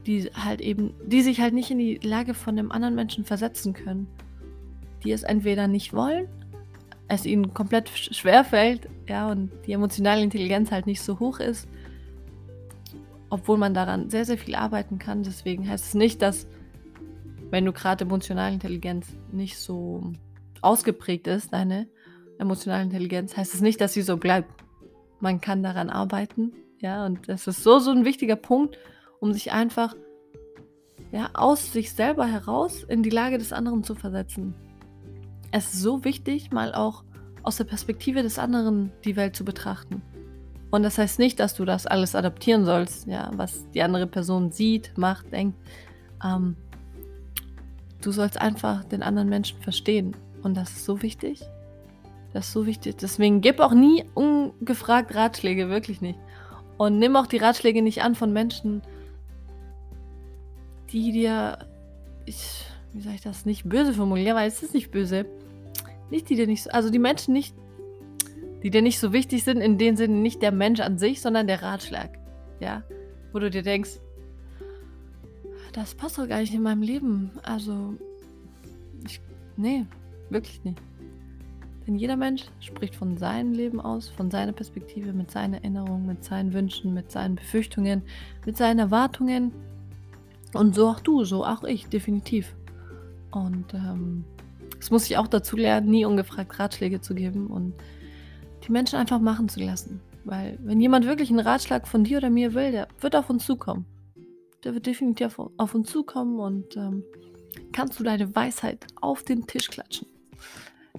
die 0.07 0.31
halt 0.35 0.61
eben, 0.61 0.95
die 1.05 1.23
sich 1.23 1.41
halt 1.41 1.55
nicht 1.55 1.73
in 1.73 1.79
die 1.79 1.97
Lage 1.97 2.35
von 2.35 2.57
einem 2.57 2.71
anderen 2.71 2.95
Menschen 2.95 3.25
versetzen 3.25 3.73
können. 3.73 4.07
Die 5.03 5.11
es 5.11 5.25
entweder 5.25 5.67
nicht 5.67 5.93
wollen 5.93 6.29
es 7.09 7.27
ihnen 7.27 7.53
komplett 7.53 7.89
schwer 7.89 8.45
fällt, 8.45 8.89
ja, 9.09 9.31
und 9.31 9.51
die 9.67 9.73
emotionale 9.73 10.23
Intelligenz 10.23 10.71
halt 10.71 10.87
nicht 10.87 11.03
so 11.03 11.19
hoch 11.21 11.39
ist, 11.39 11.69
obwohl 13.29 13.59
man 13.59 13.75
daran 13.75 14.11
sehr, 14.11 14.25
sehr 14.25 14.39
viel 14.39 14.55
arbeiten 14.55 14.99
kann. 14.99 15.23
Deswegen 15.23 15.69
heißt 15.69 15.87
es 15.87 15.95
nicht, 15.95 16.23
dass, 16.23 16.47
wenn 17.51 17.65
du 17.65 17.73
gerade 17.73 18.05
emotionale 18.05 18.55
Intelligenz 18.55 19.07
nicht 19.33 19.59
so 19.59 20.13
ausgeprägt 20.61 21.27
ist, 21.27 21.53
deine 21.53 21.89
emotionale 22.39 22.85
Intelligenz, 22.85 23.37
heißt 23.37 23.55
es 23.55 23.61
nicht, 23.61 23.81
dass 23.81 23.93
sie 23.93 24.03
so 24.03 24.17
bleibt. 24.17 24.51
Man 25.21 25.41
kann 25.41 25.63
daran 25.63 25.91
arbeiten, 25.91 26.53
ja, 26.81 27.07
und 27.07 27.29
das 27.29 27.47
ist 27.47 27.63
so, 27.63 27.79
so 27.79 27.91
ein 27.91 28.05
wichtiger 28.05 28.37
Punkt, 28.37 28.79
um 29.21 29.33
sich 29.33 29.53
einfach 29.53 29.95
ja, 31.13 31.31
aus 31.35 31.73
sich 31.73 31.93
selber 31.93 32.27
heraus 32.27 32.83
in 32.83 33.03
die 33.03 33.11
Lage 33.11 33.39
des 33.39 33.53
anderen 33.53 33.85
zu 33.85 33.95
versetzen 33.95 34.55
es 35.55 35.73
ist 35.73 35.83
so 35.83 36.05
wichtig, 36.05 36.51
mal 36.51 36.75
auch 36.75 37.05
aus 37.45 37.59
der 37.59 37.65
Perspektive 37.65 38.25
des 38.25 38.41
anderen 38.41 38.91
die 39.05 39.15
Welt 39.15 39.37
zu 39.37 39.45
betrachten. 39.45 40.03
Und 40.73 40.83
das 40.83 40.99
heißt 40.99 41.21
nicht, 41.21 41.39
dass 41.39 41.55
du 41.55 41.65
das 41.65 41.87
alles 41.87 42.17
adaptieren 42.17 42.65
sollst, 42.65 43.07
ja, 43.07 43.31
was 43.37 43.65
die 43.71 43.83
andere 43.83 44.09
Person 44.09 44.51
sieht, 44.51 44.99
macht, 44.99 45.31
denkt. 45.31 45.57
Ähm, 46.25 46.57
du 48.05 48.13
sollst 48.13 48.41
einfach 48.41 48.85
den 48.85 49.03
anderen 49.03 49.29
Menschen 49.29 49.61
verstehen. 49.61 50.17
Und 50.43 50.57
das 50.57 50.71
ist 50.71 50.85
so 50.85 51.03
wichtig. 51.03 51.41
Das 52.33 52.47
ist 52.47 52.53
so 52.53 52.67
wichtig. 52.67 52.97
Deswegen 52.97 53.41
gib 53.41 53.61
auch 53.61 53.73
nie 53.73 54.05
ungefragt 54.15 55.15
Ratschläge, 55.15 55.69
wirklich 55.69 56.01
nicht. 56.01 56.19
Und 56.77 56.99
nimm 56.99 57.17
auch 57.17 57.27
die 57.27 57.39
Ratschläge 57.39 57.81
nicht 57.81 58.03
an 58.03 58.15
von 58.15 58.33
Menschen, 58.33 58.83
die 60.91 61.13
dir, 61.13 61.59
ich, 62.27 62.67
wie 62.93 63.01
sage 63.01 63.17
ich 63.17 63.23
das, 63.23 63.47
nicht 63.47 63.69
böse 63.69 63.95
formulieren, 63.95 64.37
weil 64.37 64.49
es 64.49 64.63
ist 64.63 64.75
nicht 64.75 64.91
böse, 64.91 65.27
nicht 66.11 66.29
die 66.29 66.37
dir 66.37 66.47
nicht 66.47 66.65
so, 66.65 66.71
also 66.71 66.91
die 66.91 66.99
Menschen 66.99 67.33
nicht, 67.33 67.55
die 68.63 68.71
dir 68.71 68.83
nicht 68.83 68.99
so 68.99 69.13
wichtig 69.13 69.45
sind, 69.45 69.61
in 69.61 69.79
dem 69.79 69.97
Sinne 69.97 70.15
nicht 70.15 70.43
der 70.43 70.53
Mensch 70.53 70.81
an 70.81 70.99
sich, 70.99 71.21
sondern 71.21 71.47
der 71.47 71.63
Ratschlag. 71.63 72.19
Ja, 72.61 72.83
wo 73.33 73.39
du 73.39 73.51
dir 73.51 73.63
denkst, 73.63 74.01
das 75.75 75.95
passt 75.95 76.19
doch 76.19 76.29
gar 76.29 76.39
nicht 76.39 76.55
in 76.55 76.63
meinem 76.63 76.83
Leben. 76.83 77.33
Also, 77.43 77.95
ich, 79.05 79.21
nee, 79.57 79.85
wirklich 80.31 80.63
nicht. 80.65 80.81
Denn 81.87 81.97
jeder 81.97 82.17
Mensch 82.17 82.45
spricht 82.61 82.95
von 82.95 83.19
seinem 83.19 83.53
Leben 83.53 83.81
aus, 83.81 84.09
von 84.09 84.31
seiner 84.31 84.53
Perspektive, 84.53 85.13
mit 85.13 85.31
seinen 85.31 85.55
Erinnerungen, 85.55 86.07
mit 86.07 86.25
seinen 86.25 86.55
Wünschen, 86.55 86.95
mit 86.95 87.11
seinen 87.11 87.35
Befürchtungen, 87.35 88.03
mit 88.47 88.57
seinen 88.57 88.79
Erwartungen. 88.79 89.53
Und 90.55 90.75
so 90.77 90.89
auch 90.89 91.01
du, 91.01 91.25
so 91.25 91.45
auch 91.45 91.65
ich, 91.65 91.89
definitiv. 91.89 92.55
Und 93.33 93.75
ähm, 93.75 94.25
das 94.79 94.93
muss 94.93 95.11
ich 95.11 95.19
auch 95.19 95.27
dazu 95.27 95.57
lernen, 95.57 95.91
nie 95.91 96.05
ungefragt 96.05 96.59
Ratschläge 96.59 97.01
zu 97.01 97.15
geben 97.15 97.49
und 97.49 97.75
die 98.67 98.73
Menschen 98.73 98.99
einfach 98.99 99.21
machen 99.21 99.49
zu 99.49 99.61
lassen. 99.61 100.01
Weil 100.25 100.57
wenn 100.63 100.81
jemand 100.81 101.05
wirklich 101.05 101.31
einen 101.31 101.41
Ratschlag 101.41 101.89
von 101.89 102.05
dir 102.05 102.19
oder 102.19 102.31
mir 102.31 102.55
will, 102.55 102.71
der 102.71 102.89
wird 103.01 103.17
auf 103.17 103.29
uns 103.29 103.45
zukommen. 103.45 103.85
Der 104.65 104.75
wird 104.75 104.87
definitiv 104.87 105.39
auf 105.39 105.75
uns 105.75 105.91
zukommen 105.91 106.41
und 106.41 106.77
ähm, 106.77 107.05
kannst 107.73 108.01
du 108.01 108.05
deine 108.05 108.35
Weisheit 108.35 108.87
auf 109.01 109.23
den 109.23 109.47
Tisch 109.47 109.69
klatschen. 109.69 110.09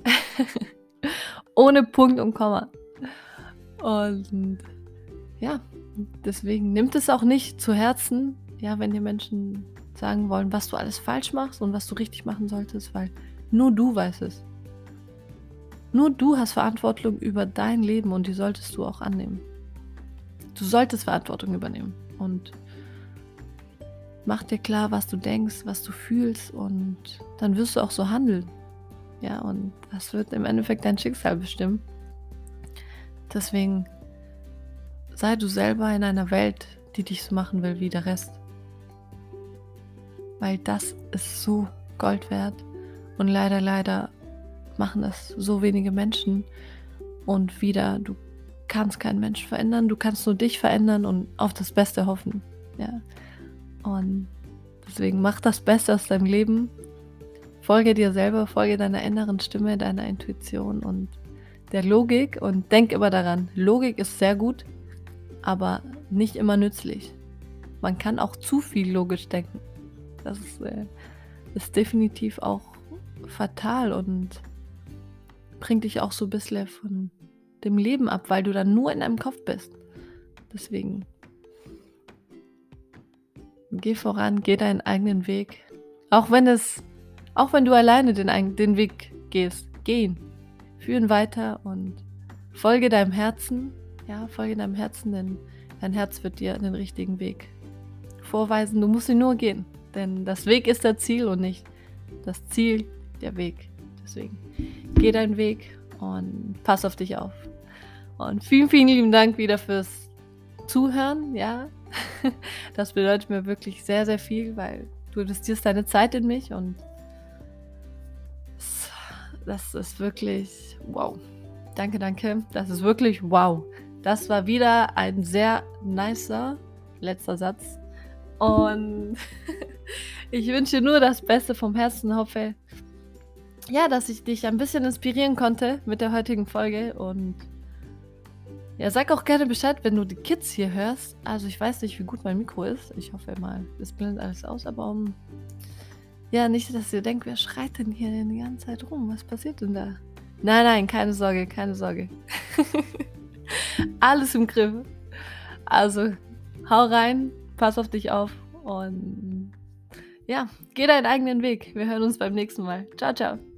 Ohne 1.55 1.83
Punkt 1.83 2.19
und 2.19 2.33
Komma. 2.33 2.69
Und 3.81 4.59
ja, 5.39 5.61
deswegen 6.23 6.73
nimmt 6.73 6.95
es 6.95 7.09
auch 7.09 7.23
nicht 7.23 7.59
zu 7.59 7.73
Herzen, 7.73 8.37
ja, 8.59 8.79
wenn 8.79 8.91
dir 8.91 9.01
Menschen 9.01 9.65
sagen 9.95 10.29
wollen, 10.29 10.51
was 10.51 10.67
du 10.67 10.77
alles 10.77 10.97
falsch 10.99 11.33
machst 11.33 11.61
und 11.61 11.73
was 11.73 11.87
du 11.87 11.95
richtig 11.95 12.25
machen 12.25 12.47
solltest, 12.47 12.93
weil 12.93 13.09
nur 13.51 13.71
du 13.71 13.95
weißt 13.95 14.21
es. 14.23 14.43
Nur 15.93 16.09
du 16.09 16.37
hast 16.37 16.53
Verantwortung 16.53 17.17
über 17.19 17.45
dein 17.45 17.81
Leben 17.81 18.11
und 18.11 18.27
die 18.27 18.33
solltest 18.33 18.75
du 18.75 18.85
auch 18.85 19.01
annehmen. 19.01 19.39
Du 20.57 20.65
solltest 20.65 21.05
Verantwortung 21.05 21.53
übernehmen 21.53 21.93
und 22.19 22.51
mach 24.25 24.43
dir 24.43 24.57
klar, 24.57 24.91
was 24.91 25.07
du 25.07 25.17
denkst, 25.17 25.65
was 25.65 25.83
du 25.83 25.91
fühlst 25.91 26.51
und 26.51 26.97
dann 27.37 27.57
wirst 27.57 27.75
du 27.75 27.81
auch 27.81 27.91
so 27.91 28.09
handeln. 28.09 28.49
Ja, 29.21 29.39
und 29.39 29.71
das 29.91 30.13
wird 30.13 30.33
im 30.33 30.45
Endeffekt 30.45 30.85
dein 30.85 30.97
Schicksal 30.97 31.37
bestimmen. 31.37 31.81
Deswegen 33.33 33.85
sei 35.13 35.35
du 35.35 35.47
selber 35.47 35.93
in 35.95 36.03
einer 36.03 36.31
Welt, 36.31 36.67
die 36.95 37.03
dich 37.03 37.23
so 37.23 37.33
machen 37.33 37.63
will 37.63 37.79
wie 37.79 37.89
der 37.89 38.05
Rest. 38.05 38.31
Weil 40.39 40.57
das 40.59 40.95
ist 41.11 41.43
so 41.43 41.67
Gold 41.97 42.29
wert. 42.29 42.63
Und 43.17 43.29
leider, 43.29 43.61
leider 43.61 44.09
machen 44.77 45.01
das 45.01 45.29
so 45.29 45.61
wenige 45.61 45.91
Menschen. 45.91 46.43
Und 47.25 47.61
wieder, 47.61 47.99
du 47.99 48.15
kannst 48.67 48.99
keinen 48.99 49.19
Menschen 49.19 49.47
verändern, 49.47 49.87
du 49.87 49.95
kannst 49.95 50.25
nur 50.25 50.35
dich 50.35 50.59
verändern 50.59 51.05
und 51.05 51.27
auf 51.37 51.53
das 51.53 51.71
Beste 51.71 52.05
hoffen. 52.05 52.41
Ja. 52.77 53.01
Und 53.85 54.27
deswegen 54.87 55.21
mach 55.21 55.39
das 55.39 55.61
Beste 55.61 55.93
aus 55.93 56.07
deinem 56.07 56.25
Leben. 56.25 56.69
Folge 57.61 57.93
dir 57.93 58.11
selber, 58.11 58.47
folge 58.47 58.77
deiner 58.77 59.01
inneren 59.03 59.39
Stimme, 59.39 59.77
deiner 59.77 60.07
Intuition 60.07 60.83
und 60.83 61.07
der 61.71 61.83
Logik 61.83 62.37
und 62.41 62.71
denk 62.71 62.91
immer 62.91 63.09
daran, 63.09 63.49
Logik 63.55 63.97
ist 63.97 64.19
sehr 64.19 64.35
gut, 64.35 64.65
aber 65.41 65.81
nicht 66.09 66.35
immer 66.35 66.57
nützlich. 66.57 67.13
Man 67.81 67.97
kann 67.97 68.19
auch 68.19 68.35
zu 68.35 68.61
viel 68.61 68.91
logisch 68.91 69.27
denken. 69.27 69.59
Das 70.23 70.39
ist, 70.39 70.61
äh, 70.61 70.85
ist 71.53 71.75
definitiv 71.75 72.39
auch 72.39 72.61
fatal 73.27 73.91
und 73.91 74.41
bringt 75.59 75.83
dich 75.83 76.01
auch 76.01 76.11
so 76.11 76.25
ein 76.25 76.29
bisschen 76.29 76.67
von 76.67 77.09
dem 77.63 77.77
Leben 77.77 78.09
ab, 78.09 78.29
weil 78.29 78.43
du 78.43 78.53
dann 78.53 78.73
nur 78.73 78.91
in 78.91 78.99
deinem 78.99 79.17
Kopf 79.17 79.43
bist. 79.45 79.71
Deswegen 80.53 81.05
geh 83.81 83.95
voran, 83.95 84.41
geh 84.41 84.57
deinen 84.57 84.81
eigenen 84.81 85.27
Weg. 85.27 85.63
Auch 86.09 86.31
wenn 86.31 86.47
es, 86.47 86.83
auch 87.33 87.53
wenn 87.53 87.65
du 87.65 87.73
alleine 87.73 88.13
den, 88.13 88.55
den 88.55 88.77
Weg 88.77 89.13
gehst, 89.29 89.67
geh 89.83 90.03
ihn. 90.03 90.17
Führ 90.79 90.97
ihn 90.97 91.09
weiter 91.09 91.59
und 91.63 91.95
folge 92.53 92.89
deinem 92.89 93.11
Herzen. 93.11 93.71
Ja, 94.07 94.27
folge 94.27 94.55
deinem 94.55 94.75
Herzen, 94.75 95.11
denn 95.11 95.37
dein 95.81 95.93
Herz 95.93 96.23
wird 96.23 96.39
dir 96.39 96.57
den 96.57 96.75
richtigen 96.75 97.19
Weg 97.19 97.49
vorweisen. 98.21 98.81
Du 98.81 98.87
musst 98.87 99.09
ihn 99.09 99.17
nur 99.17 99.35
gehen. 99.35 99.65
Denn 99.95 100.25
das 100.25 100.45
Weg 100.45 100.67
ist 100.67 100.83
das 100.83 100.97
Ziel 100.97 101.25
und 101.27 101.39
nicht 101.39 101.65
das 102.25 102.45
Ziel 102.49 102.85
der 103.21 103.37
Weg. 103.37 103.69
Deswegen 104.03 104.37
geh 104.95 105.11
deinen 105.11 105.37
Weg 105.37 105.77
und 105.99 106.55
pass 106.63 106.85
auf 106.85 106.95
dich 106.95 107.17
auf. 107.17 107.33
Und 108.17 108.43
vielen, 108.43 108.69
vielen 108.69 108.87
lieben 108.87 109.11
Dank 109.11 109.37
wieder 109.37 109.57
fürs 109.57 110.09
Zuhören. 110.67 111.35
Ja, 111.35 111.67
Das 112.73 112.93
bedeutet 112.93 113.29
mir 113.29 113.45
wirklich 113.45 113.83
sehr, 113.83 114.05
sehr 114.05 114.19
viel, 114.19 114.57
weil 114.57 114.87
du 115.11 115.21
investierst 115.21 115.65
deine 115.65 115.85
Zeit 115.85 116.15
in 116.15 116.27
mich 116.27 116.51
und 116.51 116.75
das 119.45 119.75
ist 119.75 119.99
wirklich 119.99 120.77
wow. 120.87 121.17
Danke, 121.75 121.99
danke. 121.99 122.43
Das 122.51 122.69
ist 122.69 122.81
wirklich 122.81 123.21
wow. 123.21 123.63
Das 124.01 124.29
war 124.29 124.47
wieder 124.47 124.97
ein 124.97 125.23
sehr 125.23 125.63
nicer 125.83 126.57
letzter 126.99 127.37
Satz. 127.37 127.77
Und 128.39 129.17
ich 130.31 130.47
wünsche 130.47 130.81
nur 130.81 130.99
das 130.99 131.21
Beste 131.21 131.53
vom 131.53 131.75
Herzen. 131.75 132.15
Hoffe, 132.15 132.55
ja, 133.69 133.87
dass 133.87 134.09
ich 134.09 134.23
dich 134.23 134.45
ein 134.47 134.57
bisschen 134.57 134.85
inspirieren 134.85 135.35
konnte 135.35 135.81
mit 135.85 136.01
der 136.01 136.11
heutigen 136.11 136.45
Folge. 136.45 136.93
Und 136.93 137.35
ja, 138.77 138.91
sag 138.91 139.11
auch 139.11 139.23
gerne 139.23 139.45
Bescheid, 139.45 139.77
wenn 139.83 139.95
du 139.95 140.05
die 140.05 140.15
Kids 140.15 140.51
hier 140.51 140.71
hörst. 140.71 141.17
Also 141.23 141.47
ich 141.47 141.59
weiß 141.59 141.81
nicht, 141.81 141.97
wie 141.99 142.03
gut 142.03 142.23
mein 142.23 142.37
Mikro 142.37 142.63
ist. 142.63 142.93
Ich 142.97 143.13
hoffe 143.13 143.33
mal, 143.39 143.65
es 143.79 143.93
blendet 143.93 144.19
alles 144.19 144.43
aus, 144.43 144.65
aber 144.65 144.89
um, 144.89 145.13
ja, 146.31 146.49
nicht, 146.49 146.73
dass 146.73 146.91
ihr 146.91 147.01
denkt, 147.01 147.25
wer 147.25 147.37
schreit 147.37 147.77
denn 147.77 147.91
hier 147.91 148.09
die 148.09 148.39
ganze 148.39 148.65
Zeit 148.65 148.89
rum? 148.89 149.09
Was 149.09 149.23
passiert 149.23 149.61
denn 149.61 149.73
da? 149.73 149.95
Nein, 150.41 150.65
nein, 150.65 150.87
keine 150.87 151.13
Sorge, 151.13 151.47
keine 151.47 151.75
Sorge. 151.75 152.09
alles 153.99 154.35
im 154.35 154.47
Griff. 154.47 154.73
Also, 155.65 156.13
hau 156.69 156.85
rein, 156.85 157.31
pass 157.57 157.77
auf 157.77 157.87
dich 157.87 158.11
auf 158.11 158.31
und 158.63 159.51
ja, 160.27 160.49
geh 160.73 160.87
deinen 160.87 161.05
eigenen 161.05 161.41
Weg. 161.41 161.71
Wir 161.75 161.87
hören 161.87 162.03
uns 162.03 162.17
beim 162.17 162.33
nächsten 162.33 162.63
Mal. 162.63 162.87
Ciao, 162.97 163.13
ciao. 163.13 163.54